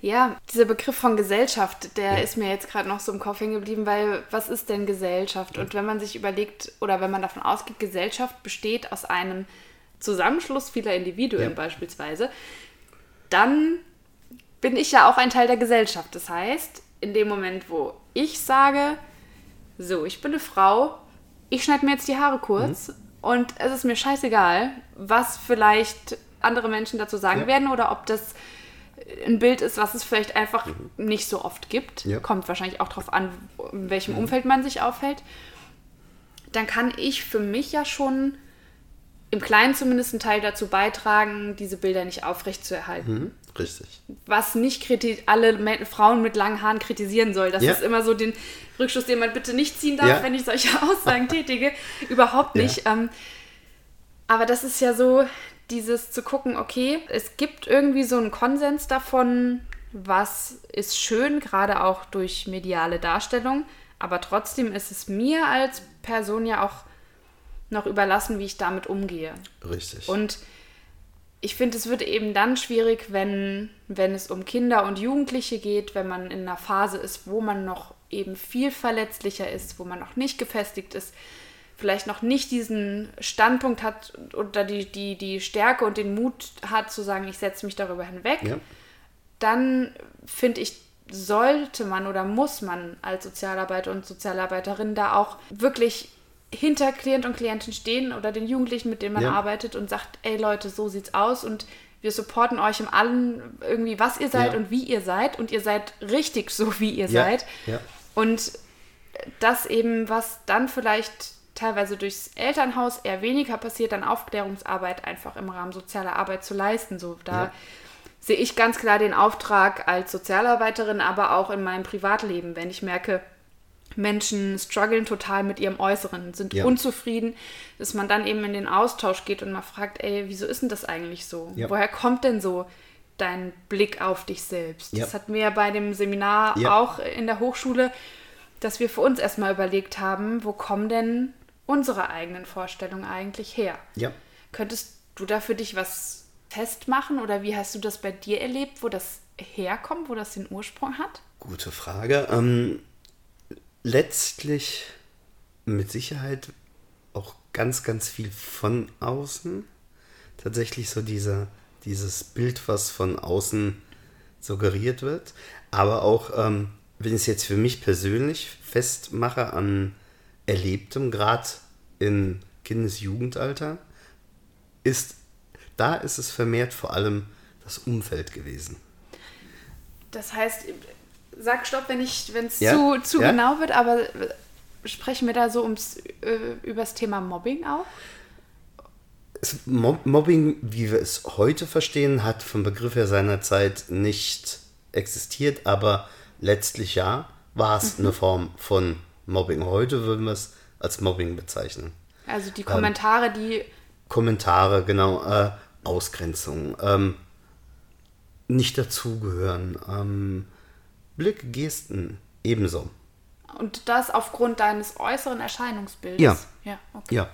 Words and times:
Ja, 0.00 0.36
dieser 0.52 0.64
Begriff 0.64 0.96
von 0.96 1.16
Gesellschaft, 1.16 1.96
der 1.96 2.18
ja. 2.18 2.18
ist 2.18 2.36
mir 2.36 2.48
jetzt 2.48 2.70
gerade 2.70 2.88
noch 2.88 3.00
so 3.00 3.10
im 3.12 3.18
Kopf 3.18 3.40
hängen 3.40 3.54
geblieben, 3.54 3.86
weil 3.86 4.22
was 4.30 4.48
ist 4.48 4.68
denn 4.68 4.86
Gesellschaft? 4.86 5.58
Und 5.58 5.74
wenn 5.74 5.84
man 5.84 5.98
sich 5.98 6.14
überlegt 6.14 6.72
oder 6.80 7.00
wenn 7.00 7.10
man 7.10 7.22
davon 7.22 7.42
ausgeht, 7.42 7.80
Gesellschaft 7.80 8.42
besteht 8.42 8.92
aus 8.92 9.04
einem 9.04 9.44
Zusammenschluss 9.98 10.70
vieler 10.70 10.94
Individuen 10.94 11.42
ja. 11.42 11.48
beispielsweise, 11.50 12.30
dann 13.30 13.78
bin 14.60 14.76
ich 14.76 14.92
ja 14.92 15.10
auch 15.10 15.16
ein 15.16 15.30
Teil 15.30 15.48
der 15.48 15.56
Gesellschaft. 15.56 16.14
Das 16.14 16.28
heißt, 16.28 16.82
in 17.00 17.12
dem 17.12 17.28
Moment, 17.28 17.68
wo 17.68 17.94
ich 18.14 18.38
sage, 18.38 18.96
so, 19.78 20.04
ich 20.04 20.20
bin 20.20 20.32
eine 20.32 20.40
Frau, 20.40 20.98
ich 21.50 21.64
schneide 21.64 21.86
mir 21.86 21.92
jetzt 21.92 22.08
die 22.08 22.16
Haare 22.16 22.38
kurz 22.38 22.88
mhm. 22.88 22.94
und 23.22 23.54
es 23.58 23.72
ist 23.72 23.84
mir 23.84 23.96
scheißegal, 23.96 24.70
was 24.96 25.36
vielleicht 25.38 26.18
andere 26.40 26.68
Menschen 26.68 26.98
dazu 26.98 27.16
sagen 27.16 27.42
ja. 27.42 27.46
werden 27.46 27.68
oder 27.70 27.90
ob 27.92 28.06
das 28.06 28.34
ein 29.26 29.38
Bild 29.38 29.60
ist, 29.60 29.76
was 29.78 29.94
es 29.94 30.04
vielleicht 30.04 30.36
einfach 30.36 30.66
mhm. 30.66 30.90
nicht 30.96 31.28
so 31.28 31.44
oft 31.44 31.70
gibt. 31.70 32.04
Ja. 32.04 32.20
Kommt 32.20 32.48
wahrscheinlich 32.48 32.80
auch 32.80 32.88
darauf 32.88 33.12
an, 33.12 33.30
in 33.72 33.90
welchem 33.90 34.14
mhm. 34.14 34.20
Umfeld 34.20 34.44
man 34.44 34.62
sich 34.62 34.80
aufhält. 34.80 35.22
Dann 36.52 36.66
kann 36.66 36.92
ich 36.96 37.24
für 37.24 37.40
mich 37.40 37.72
ja 37.72 37.84
schon 37.84 38.34
im 39.30 39.40
Kleinen 39.40 39.74
zumindest 39.74 40.14
einen 40.14 40.20
Teil 40.20 40.40
dazu 40.40 40.68
beitragen, 40.68 41.56
diese 41.56 41.76
Bilder 41.76 42.04
nicht 42.04 42.24
aufrechtzuerhalten. 42.24 43.34
Richtig. 43.58 43.86
Was 44.26 44.54
nicht 44.54 44.88
alle 45.26 45.86
Frauen 45.86 46.22
mit 46.22 46.36
langen 46.36 46.62
Haaren 46.62 46.78
kritisieren 46.78 47.34
soll. 47.34 47.50
Das 47.50 47.62
ja. 47.62 47.72
ist 47.72 47.82
immer 47.82 48.02
so 48.02 48.14
den 48.14 48.32
Rückschluss, 48.78 49.06
den 49.06 49.18
man 49.18 49.32
bitte 49.32 49.54
nicht 49.54 49.80
ziehen 49.80 49.96
darf, 49.96 50.08
ja. 50.08 50.22
wenn 50.22 50.34
ich 50.34 50.44
solche 50.44 50.68
Aussagen 50.82 51.28
tätige. 51.28 51.72
Überhaupt 52.08 52.54
nicht. 52.54 52.84
Ja. 52.84 52.92
Ähm, 52.92 53.10
aber 54.26 54.46
das 54.46 54.62
ist 54.62 54.80
ja 54.80 54.94
so, 54.94 55.24
dieses 55.70 56.10
zu 56.10 56.22
gucken, 56.22 56.56
okay, 56.56 57.00
es 57.08 57.36
gibt 57.36 57.66
irgendwie 57.66 58.04
so 58.04 58.16
einen 58.16 58.30
Konsens 58.30 58.86
davon, 58.86 59.60
was 59.92 60.58
ist 60.72 60.98
schön, 60.98 61.40
gerade 61.40 61.82
auch 61.82 62.04
durch 62.04 62.46
mediale 62.46 62.98
Darstellung. 62.98 63.64
Aber 63.98 64.20
trotzdem 64.20 64.72
ist 64.72 64.90
es 64.90 65.08
mir 65.08 65.46
als 65.46 65.82
Person 66.02 66.46
ja 66.46 66.64
auch 66.64 66.84
noch 67.70 67.86
überlassen, 67.86 68.38
wie 68.38 68.44
ich 68.44 68.56
damit 68.56 68.86
umgehe. 68.86 69.34
Richtig. 69.68 70.08
Und 70.08 70.38
ich 71.40 71.54
finde, 71.54 71.76
es 71.76 71.88
wird 71.88 72.02
eben 72.02 72.34
dann 72.34 72.56
schwierig, 72.56 73.06
wenn, 73.12 73.70
wenn 73.86 74.12
es 74.12 74.30
um 74.30 74.44
Kinder 74.44 74.84
und 74.84 74.98
Jugendliche 74.98 75.58
geht, 75.58 75.94
wenn 75.94 76.08
man 76.08 76.30
in 76.30 76.40
einer 76.40 76.56
Phase 76.56 76.98
ist, 76.98 77.26
wo 77.26 77.40
man 77.40 77.64
noch 77.64 77.94
eben 78.10 78.36
viel 78.36 78.70
verletzlicher 78.70 79.50
ist, 79.50 79.78
wo 79.78 79.84
man 79.84 80.00
noch 80.00 80.16
nicht 80.16 80.38
gefestigt 80.38 80.94
ist, 80.94 81.14
vielleicht 81.76 82.08
noch 82.08 82.22
nicht 82.22 82.50
diesen 82.50 83.08
Standpunkt 83.20 83.84
hat 83.84 84.12
oder 84.34 84.64
die, 84.64 84.90
die, 84.90 85.16
die 85.16 85.40
Stärke 85.40 85.84
und 85.84 85.96
den 85.96 86.14
Mut 86.14 86.50
hat 86.68 86.90
zu 86.90 87.02
sagen, 87.02 87.28
ich 87.28 87.38
setze 87.38 87.66
mich 87.66 87.76
darüber 87.76 88.02
hinweg, 88.02 88.40
ja. 88.42 88.56
dann 89.38 89.94
finde 90.26 90.60
ich, 90.60 90.80
sollte 91.10 91.84
man 91.84 92.06
oder 92.06 92.24
muss 92.24 92.62
man 92.62 92.96
als 93.00 93.24
Sozialarbeiter 93.24 93.92
und 93.92 94.04
Sozialarbeiterin 94.04 94.94
da 94.94 95.14
auch 95.14 95.38
wirklich 95.50 96.10
hinter 96.54 96.92
Klient 96.92 97.26
und 97.26 97.36
Klientin 97.36 97.72
stehen 97.72 98.12
oder 98.12 98.32
den 98.32 98.46
Jugendlichen, 98.46 98.90
mit 98.90 99.02
denen 99.02 99.14
man 99.14 99.24
ja. 99.24 99.32
arbeitet 99.32 99.76
und 99.76 99.90
sagt, 99.90 100.18
ey 100.22 100.36
Leute, 100.36 100.70
so 100.70 100.88
sieht's 100.88 101.14
aus 101.14 101.44
und 101.44 101.66
wir 102.00 102.12
supporten 102.12 102.58
euch 102.58 102.80
im 102.80 102.88
allen 102.88 103.58
irgendwie, 103.60 103.98
was 103.98 104.20
ihr 104.20 104.28
seid 104.28 104.52
ja. 104.52 104.58
und 104.58 104.70
wie 104.70 104.84
ihr 104.84 105.00
seid 105.00 105.38
und 105.38 105.50
ihr 105.50 105.60
seid 105.60 105.92
richtig 106.00 106.50
so, 106.50 106.78
wie 106.80 106.90
ihr 106.90 107.06
ja. 107.06 107.24
seid. 107.24 107.44
Und 108.14 108.52
das 109.40 109.66
eben, 109.66 110.08
was 110.08 110.40
dann 110.46 110.68
vielleicht 110.68 111.32
teilweise 111.54 111.96
durchs 111.96 112.30
Elternhaus 112.36 112.98
eher 112.98 113.20
weniger 113.20 113.56
passiert, 113.58 113.92
dann 113.92 114.04
Aufklärungsarbeit 114.04 115.04
einfach 115.04 115.36
im 115.36 115.48
Rahmen 115.48 115.72
sozialer 115.72 116.14
Arbeit 116.14 116.44
zu 116.44 116.54
leisten. 116.54 117.00
So, 117.00 117.18
da 117.24 117.52
sehe 118.20 118.36
ich 118.36 118.54
ganz 118.54 118.78
klar 118.78 118.98
den 118.98 119.12
Auftrag 119.12 119.88
als 119.88 120.12
Sozialarbeiterin, 120.12 121.00
aber 121.00 121.32
auch 121.32 121.50
in 121.50 121.62
meinem 121.62 121.82
Privatleben, 121.82 122.54
wenn 122.54 122.70
ich 122.70 122.82
merke, 122.82 123.20
Menschen 123.96 124.58
strugglen 124.58 125.06
total 125.06 125.42
mit 125.42 125.60
ihrem 125.60 125.80
Äußeren, 125.80 126.34
sind 126.34 126.54
ja. 126.54 126.64
unzufrieden, 126.64 127.34
dass 127.78 127.94
man 127.94 128.08
dann 128.08 128.26
eben 128.26 128.44
in 128.44 128.52
den 128.52 128.68
Austausch 128.68 129.24
geht 129.24 129.42
und 129.42 129.52
mal 129.52 129.62
fragt, 129.62 130.02
ey, 130.02 130.24
wieso 130.28 130.46
ist 130.46 130.62
denn 130.62 130.68
das 130.68 130.84
eigentlich 130.84 131.26
so? 131.26 131.52
Ja. 131.56 131.68
Woher 131.68 131.88
kommt 131.88 132.24
denn 132.24 132.40
so 132.40 132.66
dein 133.16 133.52
Blick 133.68 134.00
auf 134.00 134.24
dich 134.24 134.42
selbst? 134.42 134.92
Ja. 134.92 135.04
Das 135.04 135.14
hatten 135.14 135.32
wir 135.34 135.40
ja 135.40 135.50
bei 135.50 135.70
dem 135.70 135.94
Seminar 135.94 136.56
auch 136.70 136.98
in 136.98 137.26
der 137.26 137.40
Hochschule, 137.40 137.90
dass 138.60 138.80
wir 138.80 138.88
für 138.90 139.00
uns 139.00 139.18
erstmal 139.18 139.52
überlegt 139.52 139.98
haben, 139.98 140.44
wo 140.44 140.52
kommen 140.52 140.88
denn 140.88 141.32
unsere 141.66 142.10
eigenen 142.10 142.46
Vorstellungen 142.46 143.04
eigentlich 143.04 143.56
her? 143.56 143.78
Ja. 143.94 144.12
Könntest 144.52 144.96
du 145.14 145.26
da 145.26 145.40
für 145.40 145.54
dich 145.54 145.76
was 145.76 146.24
festmachen 146.48 147.20
oder 147.20 147.42
wie 147.42 147.56
hast 147.56 147.74
du 147.74 147.78
das 147.78 147.98
bei 147.98 148.10
dir 148.10 148.40
erlebt, 148.40 148.82
wo 148.82 148.88
das 148.88 149.20
herkommt, 149.36 150.08
wo 150.08 150.14
das 150.14 150.34
den 150.34 150.46
Ursprung 150.50 150.98
hat? 150.98 151.20
Gute 151.38 151.70
Frage. 151.70 152.26
Ähm, 152.30 152.80
letztlich 153.82 154.84
mit 155.64 155.90
Sicherheit 155.90 156.48
auch 157.12 157.34
ganz, 157.52 157.82
ganz 157.82 158.08
viel 158.08 158.30
von 158.30 158.90
außen. 159.00 159.64
Tatsächlich 160.36 160.90
so 160.90 161.02
diese, 161.02 161.48
dieses 161.84 162.24
Bild, 162.24 162.68
was 162.68 162.90
von 162.90 163.18
außen 163.18 163.80
suggeriert 164.40 165.02
wird. 165.02 165.34
Aber 165.70 166.02
auch, 166.02 166.30
ähm, 166.36 166.70
wenn 166.98 167.14
ich 167.14 167.22
es 167.22 167.26
jetzt 167.26 167.44
für 167.44 167.56
mich 167.56 167.82
persönlich 167.82 168.48
festmache 168.62 169.52
an 169.52 169.94
Erlebtem, 170.46 171.10
gerade 171.10 171.48
in 171.98 172.40
Kindesjugendalter, 172.64 173.78
ist, 174.84 175.16
da 175.76 175.94
ist 175.94 176.18
es 176.18 176.30
vermehrt 176.30 176.72
vor 176.72 176.94
allem 176.94 177.26
das 177.64 177.78
Umfeld 177.78 178.32
gewesen. 178.32 178.76
Das 180.10 180.32
heißt, 180.32 180.64
sag 181.38 181.66
Stopp, 181.66 181.88
wenn 181.88 182.00
es 182.00 182.60
ja? 182.60 182.72
zu, 182.72 183.00
zu 183.02 183.22
ja? 183.22 183.30
genau 183.30 183.58
wird, 183.60 183.70
aber 183.70 184.00
sprechen 184.84 185.26
wir 185.26 185.34
da 185.34 185.50
so 185.50 185.62
ums, 185.62 185.96
äh, 186.20 186.56
über 186.62 186.82
das 186.82 186.94
Thema 186.94 187.20
Mobbing 187.20 187.64
auch? 187.64 187.86
Mobbing, 189.66 190.56
wie 190.62 190.90
wir 190.90 191.00
es 191.00 191.22
heute 191.36 191.66
verstehen, 191.66 192.24
hat 192.24 192.42
vom 192.42 192.64
Begriff 192.64 192.96
her 192.96 193.06
seiner 193.06 193.40
Zeit 193.40 193.84
nicht 193.88 194.58
existiert, 194.92 195.66
aber 195.66 196.08
letztlich 196.40 196.96
ja, 196.96 197.28
war 197.54 197.78
es 197.78 197.98
mhm. 197.98 198.06
eine 198.06 198.12
Form 198.12 198.50
von 198.56 198.96
Mobbing. 199.26 199.64
Heute 199.64 200.04
würden 200.04 200.24
wir 200.24 200.32
es 200.32 200.54
als 200.80 201.00
Mobbing 201.00 201.36
bezeichnen. 201.36 201.92
Also 202.26 202.50
die 202.50 202.64
Kommentare, 202.64 203.26
ähm, 203.26 203.34
die. 203.34 203.64
Kommentare, 204.08 204.84
genau, 204.84 205.24
äh, 205.24 205.50
Ausgrenzung, 205.84 206.76
ähm, 206.80 207.14
nicht 208.48 208.78
dazugehören, 208.78 209.78
ähm, 209.88 210.46
Blick, 211.18 211.52
Gesten 211.52 212.16
ebenso. 212.42 212.88
Und 213.58 213.88
das 213.88 214.10
aufgrund 214.10 214.60
deines 214.60 214.98
äußeren 214.98 215.40
Erscheinungsbildes? 215.40 216.20
Ja. 216.20 216.38
Ja, 216.64 216.78
okay. 216.94 217.14
ja. 217.14 217.28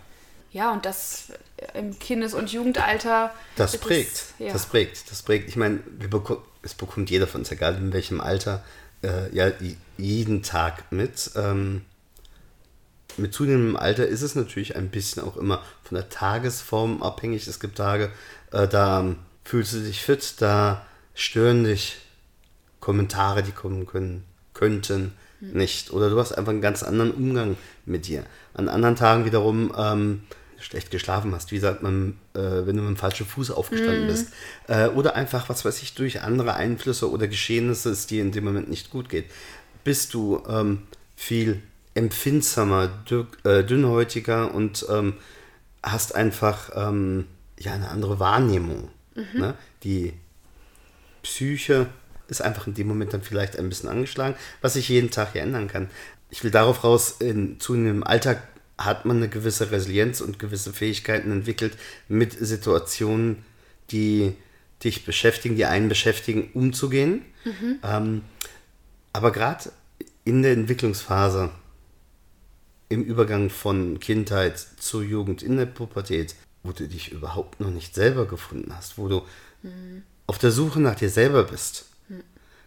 Ja, 0.51 0.73
und 0.73 0.87
das 0.87 1.33
im 1.75 1.99
Kindes- 1.99 2.33
und 2.33 2.53
Jugendalter. 2.53 3.35
Das 3.57 3.77
prägt. 3.77 4.13
Es, 4.13 4.35
ja. 4.39 4.53
Das 4.53 4.67
prägt. 4.67 5.11
Das 5.11 5.23
prägt. 5.23 5.49
Ich 5.49 5.57
meine, 5.57 5.81
es 6.63 6.75
bekommt 6.75 7.11
jeder 7.11 7.27
von 7.27 7.41
uns, 7.41 7.51
egal 7.51 7.77
in 7.77 7.93
welchem 7.93 8.21
Alter, 8.21 8.65
äh, 9.03 9.35
ja, 9.35 9.51
jeden 9.99 10.43
Tag 10.45 10.93
mit. 10.93 11.33
Ähm, 11.35 11.85
mit 13.17 13.35
zunehmendem 13.35 13.77
Alter 13.77 14.07
ist 14.07 14.23
es 14.23 14.35
natürlich 14.35 14.77
ein 14.77 14.91
bisschen 14.91 15.25
auch 15.25 15.37
immer 15.37 15.63
von 15.83 15.97
der 15.97 16.09
Tagesform 16.09 17.03
abhängig. 17.03 17.47
Es 17.49 17.59
gibt 17.61 17.77
Tage, 17.77 18.13
äh, 18.53 18.69
da 18.69 19.15
fühlst 19.45 19.75
du 19.75 19.81
dich 19.81 20.03
fit, 20.03 20.35
da 20.39 20.87
stören 21.15 21.65
dich 21.65 21.99
Kommentare, 22.85 23.43
die 23.43 23.53
kommen 23.53 23.87
können, 23.87 24.25
könnten, 24.53 25.13
mhm. 25.41 25.59
nicht. 25.59 25.91
Oder 25.91 26.11
du 26.11 26.19
hast 26.19 26.33
einfach 26.33 26.53
einen 26.53 26.61
ganz 26.61 26.83
anderen 26.83 27.13
Umgang 27.13 27.57
mit 27.87 28.07
dir. 28.07 28.25
An 28.53 28.69
anderen 28.69 28.95
Tagen 28.95 29.25
wiederum 29.25 29.73
ähm, 29.75 30.25
schlecht 30.59 30.91
geschlafen 30.91 31.35
hast, 31.35 31.51
wie 31.51 31.59
sagt 31.59 31.83
man, 31.83 32.19
äh, 32.35 32.41
wenn 32.41 32.77
du 32.77 32.83
mit 32.83 32.91
dem 32.91 32.97
falschen 32.99 33.25
Fuß 33.25 33.53
aufgestanden 33.53 34.05
mhm. 34.05 34.09
bist. 34.09 34.33
Äh, 34.69 34.89
oder 34.89 35.17
einfach, 35.17 35.49
was 35.49 35.65
weiß 35.65 35.81
ich, 35.81 35.95
durch 35.95 36.21
andere 36.21 36.57
Einflüsse 36.57 37.11
oder 37.11 37.27
Geschehnisse, 37.27 37.89
es 37.89 38.07
dir 38.07 38.21
in 38.21 38.33
dem 38.33 38.45
Moment 38.45 38.69
nicht 38.69 38.91
gut 38.91 39.09
geht. 39.09 39.31
Bist 39.83 40.13
du 40.13 40.43
ähm, 40.47 40.83
viel 41.17 41.63
empfindsamer, 41.95 42.91
äh, 43.45 43.65
dünnhäutiger 43.65 44.55
und 44.55 44.85
ähm, 44.91 45.15
hast 45.83 46.15
einfach 46.15 46.71
ähm, 46.75 47.25
ja, 47.59 47.73
eine 47.73 47.89
andere 47.89 48.21
Wahrnehmung. 48.21 48.91
Mhm. 49.15 49.41
Ne? 49.41 49.55
Die 49.85 50.13
Psyche 51.23 51.87
ist 52.29 52.43
einfach 52.43 52.67
in 52.67 52.75
dem 52.75 52.89
Moment 52.89 53.13
dann 53.13 53.23
vielleicht 53.23 53.59
ein 53.59 53.69
bisschen 53.69 53.89
angeschlagen, 53.89 54.37
was 54.61 54.75
sich 54.75 54.89
jeden 54.89 55.11
Tag 55.11 55.33
hier 55.33 55.43
ändern 55.43 55.69
kann. 55.69 55.89
Ich 56.31 56.43
will 56.43 56.51
darauf 56.51 56.85
raus, 56.85 57.17
in 57.21 57.61
zunehmendem 57.61 58.05
Alltag 58.05 58.43
hat 58.77 59.05
man 59.05 59.19
eine 59.19 59.29
gewisse 59.29 59.71
Resilienz 59.71 60.21
und 60.21 60.39
gewisse 60.39 60.73
Fähigkeiten 60.73 61.31
entwickelt, 61.31 61.77
mit 62.09 62.33
Situationen, 62.33 63.45
die 63.91 64.35
dich 64.83 65.05
beschäftigen, 65.05 65.57
die 65.57 65.65
einen 65.65 65.89
beschäftigen, 65.89 66.51
umzugehen. 66.55 67.23
Mhm. 67.45 67.79
Ähm, 67.83 68.23
aber 69.13 69.31
gerade 69.31 69.71
in 70.25 70.43
der 70.43 70.53
Entwicklungsphase, 70.53 71.51
im 72.89 73.05
Übergang 73.05 73.51
von 73.51 74.01
Kindheit 74.01 74.59
zur 74.59 75.03
Jugend, 75.03 75.43
in 75.43 75.57
der 75.57 75.67
Pubertät, 75.67 76.35
wo 76.63 76.73
du 76.73 76.89
dich 76.89 77.13
überhaupt 77.13 77.61
noch 77.61 77.71
nicht 77.71 77.95
selber 77.95 78.27
gefunden 78.27 78.75
hast, 78.75 78.99
wo 78.99 79.09
du 79.09 79.23
mhm. 79.63 80.03
auf 80.27 80.39
der 80.39 80.51
Suche 80.51 80.81
nach 80.81 80.95
dir 80.95 81.11
selber 81.11 81.45
bist, 81.45 81.87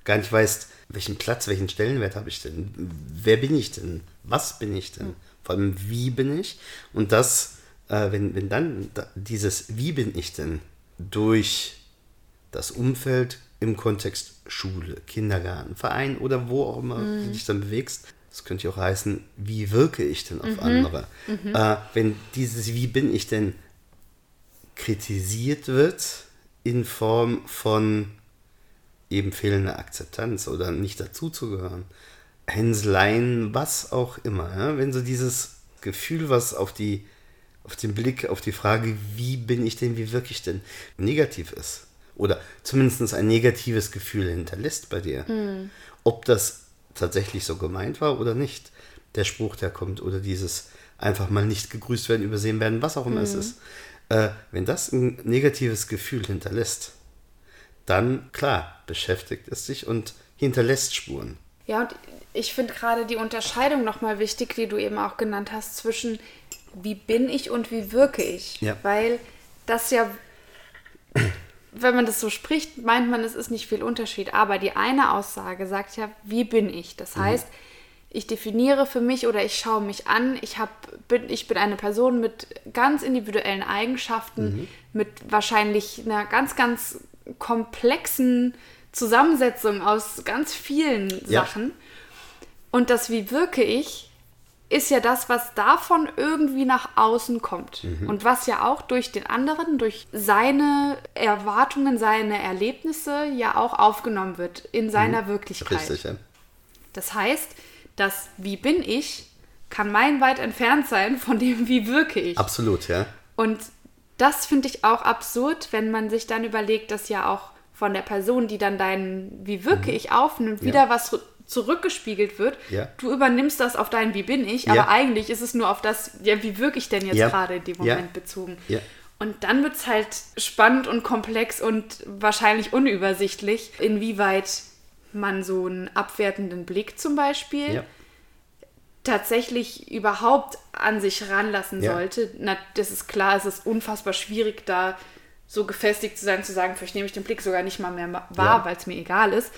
gar 0.08 0.18
nicht 0.18 0.32
weißt, 0.32 0.70
welchen 0.90 1.18
Platz, 1.18 1.48
welchen 1.48 1.70
Stellenwert 1.70 2.16
habe 2.16 2.30
ich 2.30 2.42
denn? 2.42 2.72
Wer 3.14 3.38
bin 3.38 3.56
ich 3.56 3.72
denn? 3.72 4.02
Was 4.24 4.58
bin 4.58 4.76
ich 4.76 4.94
denn? 4.94 5.14
Vor 5.44 5.56
allem, 5.56 5.76
wie 5.90 6.10
bin 6.10 6.40
ich? 6.40 6.60
Und 6.94 7.12
das, 7.12 7.58
äh, 7.90 8.12
wenn, 8.12 8.34
wenn 8.34 8.50
dann 8.50 8.90
dieses 9.16 9.78
Wie 9.78 9.92
bin 9.92 10.18
ich 10.18 10.34
denn 10.34 10.62
durch 10.98 11.76
das 12.52 12.72
Umfeld 12.72 13.40
im 13.60 13.76
Kontext 13.76 14.34
Schule, 14.48 14.96
Kindergarten, 15.08 15.76
Verein 15.76 16.18
oder 16.18 16.48
wo 16.48 16.64
auch 16.64 16.80
immer 16.80 17.00
mhm. 17.00 17.26
du 17.26 17.32
dich 17.34 17.46
dann 17.46 17.60
bewegst, 17.60 18.08
das 18.30 18.46
könnte 18.46 18.66
ja 18.66 18.70
auch 18.70 18.78
heißen, 18.78 19.22
wie 19.36 19.72
wirke 19.72 20.04
ich 20.04 20.24
denn 20.24 20.40
auf 20.40 20.56
mhm. 20.56 20.60
andere? 20.60 21.08
Mhm. 21.28 21.54
Äh, 21.54 21.76
wenn 21.94 22.16
dieses 22.36 22.68
Wie 22.68 22.88
bin 22.88 23.14
ich 23.14 23.28
denn 23.28 23.56
kritisiert 24.76 25.68
wird 25.68 26.06
in 26.64 26.86
Form 26.86 27.42
von 27.46 28.08
eben 29.10 29.32
fehlende 29.32 29.78
Akzeptanz 29.78 30.48
oder 30.48 30.72
nicht 30.72 31.00
dazuzugehören. 31.00 31.86
Hänseleien, 32.48 33.54
was 33.54 33.92
auch 33.92 34.18
immer. 34.24 34.50
Ja? 34.58 34.78
Wenn 34.78 34.94
so 34.94 35.02
dieses 35.02 35.58
Gefühl, 35.82 36.30
was 36.30 36.54
auf 36.54 36.74
die, 36.74 37.06
auf 37.64 37.76
den 37.76 37.94
Blick, 37.94 38.30
auf 38.30 38.42
die 38.42 38.52
Frage, 38.52 38.98
wie 39.16 39.38
bin 39.38 39.66
ich 39.66 39.76
denn, 39.76 39.98
wie 39.98 40.12
wirke 40.12 40.32
ich 40.32 40.42
denn, 40.42 40.62
negativ 40.98 41.52
ist. 41.52 41.88
Oder 42.16 42.42
zumindest 42.64 43.14
ein 43.14 43.28
negatives 43.28 43.92
Gefühl 43.92 44.30
hinterlässt 44.30 44.90
bei 44.90 45.02
dir. 45.02 45.26
Mhm. 45.28 45.70
Ob 46.04 46.26
das 46.26 46.62
tatsächlich 46.96 47.44
so 47.44 47.58
gemeint 47.58 48.02
war 48.02 48.20
oder 48.20 48.34
nicht. 48.34 48.72
Der 49.16 49.24
Spruch, 49.24 49.56
der 49.56 49.70
kommt, 49.70 50.02
oder 50.02 50.20
dieses 50.20 50.70
einfach 50.98 51.30
mal 51.30 51.46
nicht 51.46 51.70
gegrüßt 51.70 52.10
werden, 52.10 52.24
übersehen 52.24 52.60
werden, 52.60 52.82
was 52.82 52.98
auch 52.98 53.06
immer 53.06 53.18
mhm. 53.18 53.26
es 53.26 53.34
ist. 53.34 53.58
Äh, 54.10 54.30
wenn 54.52 54.66
das 54.66 54.92
ein 54.92 55.20
negatives 55.24 55.88
Gefühl 55.88 56.26
hinterlässt, 56.26 56.94
dann 57.88 58.30
klar 58.34 58.82
beschäftigt 58.86 59.48
es 59.48 59.66
sich 59.66 59.88
und 59.88 60.14
hinterlässt 60.38 60.96
Spuren. 60.96 61.38
Ja, 61.66 61.82
und 61.82 61.96
ich 62.34 62.54
finde 62.54 62.74
gerade 62.74 63.06
die 63.06 63.16
Unterscheidung 63.16 63.84
nochmal 63.84 64.20
wichtig, 64.20 64.54
die 64.56 64.68
du 64.68 64.78
eben 64.78 64.98
auch 65.00 65.18
genannt 65.18 65.52
hast, 65.52 65.78
zwischen 65.78 66.20
wie 66.74 66.94
bin 66.96 67.28
ich 67.30 67.50
und 67.50 67.72
wie 67.72 67.92
wirke 67.92 68.22
ich. 68.22 68.62
Ja. 68.62 68.78
Weil 68.84 69.20
das 69.66 69.90
ja 69.90 70.10
wenn 71.72 71.96
man 71.96 72.06
das 72.06 72.20
so 72.20 72.30
spricht, 72.30 72.78
meint 72.80 73.10
man, 73.10 73.24
es 73.24 73.36
ist 73.36 73.52
nicht 73.52 73.68
viel 73.68 73.84
Unterschied. 73.84 74.34
Aber 74.34 74.58
die 74.58 74.76
eine 74.76 75.14
Aussage 75.14 75.68
sagt 75.68 75.96
ja, 75.98 76.10
wie 76.24 76.44
bin 76.44 76.74
ich? 76.74 76.96
Das 76.96 77.16
Mhm. 77.16 77.22
heißt, 77.22 77.48
ich 78.10 78.26
definiere 78.26 78.86
für 78.86 79.02
mich 79.02 79.28
oder 79.28 79.44
ich 79.44 79.60
schaue 79.60 79.82
mich 79.82 80.08
an, 80.08 80.38
ich, 80.42 80.58
hab, 80.58 80.70
bin, 81.08 81.30
ich 81.30 81.48
bin 81.48 81.58
eine 81.58 81.76
Person 81.76 82.20
mit 82.20 82.48
ganz 82.74 83.04
individuellen 83.04 83.62
Eigenschaften, 83.64 84.44
Mhm. 84.62 84.68
mit 84.94 85.08
wahrscheinlich 85.30 86.02
einer 86.06 86.26
ganz, 86.26 86.56
ganz 86.56 87.00
komplexen 87.40 88.56
Zusammensetzung 88.92 89.82
aus 89.82 90.24
ganz 90.26 90.54
vielen 90.54 91.10
Ja. 91.28 91.42
Sachen. 91.42 91.72
Und 92.72 92.90
das, 92.90 93.10
wie 93.10 93.32
wirke 93.32 93.64
ich, 93.64 94.10
ist 94.70 94.90
ja 94.90 95.00
das, 95.00 95.30
was 95.30 95.54
davon 95.54 96.10
irgendwie 96.18 96.66
nach 96.66 96.90
außen 96.98 97.42
kommt. 97.42 97.86
Mhm. 97.86 98.10
Und 98.10 98.24
was 98.26 98.48
ja 98.48 98.68
auch 98.68 98.82
durch 98.82 99.12
den 99.12 99.26
anderen, 99.26 99.78
durch 99.78 100.08
seine 100.12 100.98
Erwartungen, 101.14 101.98
seine 101.98 102.42
Erlebnisse 102.42 103.26
ja 103.26 103.56
auch 103.56 103.74
aufgenommen 103.74 104.38
wird 104.38 104.66
in 104.72 104.90
seiner 104.90 105.28
Wirklichkeit. 105.28 105.72
Mhm. 105.72 105.78
Richtig, 105.78 106.04
ja. 106.04 106.16
Das 106.94 107.14
heißt, 107.14 107.50
das 107.96 108.28
Wie 108.38 108.58
bin 108.58 108.82
ich 108.82 109.28
kann 109.70 109.92
meilenweit 109.92 110.40
entfernt 110.40 110.88
sein 110.88 111.18
von 111.18 111.40
dem 111.40 111.68
Wie 111.68 111.88
wirke 111.88 112.20
ich. 112.20 112.38
Absolut, 112.38 112.88
ja. 112.88 113.06
Und 113.36 113.60
das 114.18 114.46
finde 114.46 114.68
ich 114.68 114.84
auch 114.84 115.02
absurd, 115.04 115.70
wenn 115.72 115.92
man 115.92 116.10
sich 116.10 116.28
dann 116.28 116.44
überlegt, 116.44 116.92
dass 116.92 117.10
ja 117.10 117.32
auch 117.32 117.52
von 117.74 117.94
der 117.94 118.02
Person, 118.02 118.48
die 118.48 118.58
dann 118.58 118.78
dein 118.78 119.32
Wie 119.44 119.64
wirke 119.66 119.92
ich 119.92 120.12
aufnimmt, 120.12 120.64
wieder 120.64 120.90
was 120.90 121.14
ru- 121.14 121.20
zurückgespiegelt 121.46 122.40
wird. 122.40 122.58
Mhm. 122.70 122.76
Ja. 122.78 122.88
Du 122.98 123.12
übernimmst 123.12 123.60
das 123.60 123.76
auf 123.76 123.90
dein 123.90 124.14
Wie 124.14 124.24
bin 124.24 124.48
ich, 124.48 124.66
Ja. 124.66 124.74
aber 124.74 124.90
eigentlich 124.90 125.30
ist 125.30 125.42
es 125.42 125.54
nur 125.54 125.70
auf 125.70 125.82
das, 125.82 126.12
ja, 126.24 126.42
wie 126.44 126.58
wirke 126.58 126.78
ich 126.80 126.90
denn 126.90 127.06
jetzt 127.06 127.16
Ja. 127.18 127.30
gerade 127.30 127.56
in 127.56 127.64
dem 127.64 127.76
Ja. 127.84 127.96
Moment 127.96 128.14
bezogen. 128.14 128.58
Ja. 128.68 128.80
Und 129.20 129.44
dann 129.44 129.64
wird 129.64 129.76
es 129.76 129.88
halt 129.88 130.08
spannend 130.38 130.88
und 130.88 131.04
komplex 131.04 131.62
und 131.62 132.04
wahrscheinlich 132.06 132.74
unübersichtlich, 132.74 133.72
inwieweit 133.80 134.62
man 135.14 135.44
so 135.44 135.66
einen 135.66 135.90
abwertenden 135.96 136.66
Blick 136.66 137.00
zum 137.00 137.16
Beispiel 137.16 137.76
Ja. 137.76 137.84
Tatsächlich 139.08 139.92
überhaupt 139.92 140.58
an 140.74 141.02
sich 141.02 141.30
ranlassen 141.30 141.82
Ja. 141.82 141.94
sollte. 141.94 142.32
Na, 142.40 142.58
das 142.76 142.92
ist 142.92 143.08
klar, 143.08 143.36
es 143.38 143.46
ist 143.46 143.66
unfassbar 143.66 144.14
schwierig, 144.14 144.66
da 144.66 144.98
so 145.48 145.66
gefestigt 145.66 146.18
zu 146.18 146.26
sein, 146.26 146.44
zu 146.44 146.52
sagen, 146.54 146.76
vielleicht 146.76 146.96
nehme 146.96 147.06
ich 147.06 147.14
den 147.14 147.24
Blick 147.24 147.42
sogar 147.42 147.64
nicht 147.64 147.80
mal 147.80 147.92
mehr 147.92 148.12
wahr, 148.12 148.28
Ja. 148.60 148.66
weil 148.66 148.76
es 148.76 148.86
mir 148.86 148.96
egal 148.96 149.34
ist. 149.34 149.52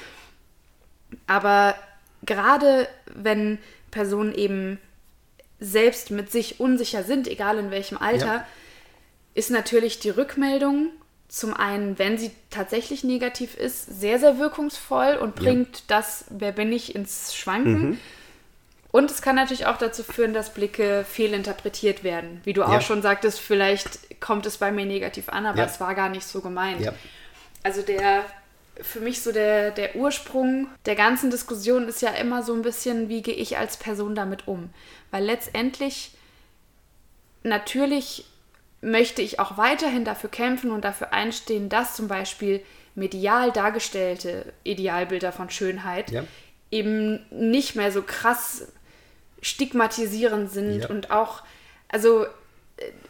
Aber 1.27 1.75
gerade 2.23 2.88
wenn 3.13 3.57
Personen 3.91 4.33
eben 4.33 4.79
selbst 5.59 6.12
mit 6.12 6.31
sich 6.31 6.59
unsicher 6.59 7.03
sind, 7.03 7.27
egal 7.27 7.57
in 7.57 7.71
welchem 7.71 7.97
Alter, 7.97 8.25
Ja. 8.25 8.47
ist 9.33 9.49
natürlich 9.51 9.99
die 9.99 10.09
Rückmeldung 10.12 10.91
zum 11.27 11.53
einen, 11.53 11.99
wenn 11.99 12.17
sie 12.17 12.31
tatsächlich 12.49 13.03
negativ 13.03 13.55
ist, 13.55 13.99
sehr, 13.99 14.19
sehr 14.19 14.39
wirkungsvoll 14.39 15.15
und 15.15 15.35
bringt 15.35 15.83
das, 15.88 16.25
wer 16.29 16.51
bin 16.51 16.71
ich, 16.71 16.95
ins 16.95 17.35
Schwanken. 17.35 17.89
Mhm. 17.91 17.99
Und 18.91 19.12
es 19.12 19.21
kann 19.21 19.36
natürlich 19.36 19.67
auch 19.67 19.78
dazu 19.78 20.04
führen, 20.04 20.34
dass 20.34 20.54
Blicke 20.54 21.06
fehlinterpretiert 21.08 22.04
werden. 22.04 22.41
Wie 22.43 22.54
du 22.54 22.63
auch 22.63 22.73
Ja. 22.73 22.82
schon 22.82 23.02
sagtest, 23.04 23.39
vielleicht 23.39 24.19
kommt 24.19 24.45
es 24.47 24.58
bei 24.58 24.71
mir 24.71 24.86
negativ 24.86 25.30
an, 25.30 25.45
aber 25.45 25.60
Ja. 25.60 25.65
es 25.65 25.80
war 25.80 25.93
gar 25.93 26.10
nicht 26.10 26.25
so 26.28 26.41
gemeint. 26.41 26.82
Ja. 26.82 26.93
Also 27.62 27.82
der, 27.84 28.23
für 28.82 28.99
mich 28.99 29.21
so 29.21 29.32
der, 29.32 29.69
der 29.71 29.95
Ursprung 29.95 30.67
der 30.86 30.95
ganzen 30.95 31.30
Diskussion 31.30 31.88
ist 31.88 32.02
ja 32.02 32.10
immer 32.12 32.41
so 32.41 32.54
ein 32.54 32.63
bisschen, 32.63 33.10
wie 33.10 33.21
gehe 33.21 33.36
ich 33.36 33.58
als 33.58 33.78
Person 33.78 34.15
damit 34.15 34.47
um? 34.47 34.71
Weil 35.12 35.23
letztendlich 35.23 36.12
natürlich 37.43 38.25
möchte 38.82 39.21
ich 39.21 39.39
auch 39.39 39.58
weiterhin 39.58 40.06
dafür 40.06 40.30
kämpfen 40.30 40.71
und 40.71 40.84
dafür 40.86 41.13
einstehen, 41.13 41.69
dass 41.69 41.95
zum 41.95 42.08
Beispiel 42.08 42.63
medial 42.95 43.52
dargestellte 43.52 44.52
Idealbilder 44.63 45.32
von 45.32 45.49
Schönheit 45.49 46.12
eben 46.71 47.25
nicht 47.32 47.75
mehr 47.75 47.91
so 47.91 48.02
krass 48.02 48.67
stigmatisierend 49.41 50.52
sind 50.52 50.82
Ja. 50.82 50.89
und 50.89 51.12
auch, 51.12 51.43
also 51.89 52.25
äh, 52.25 52.30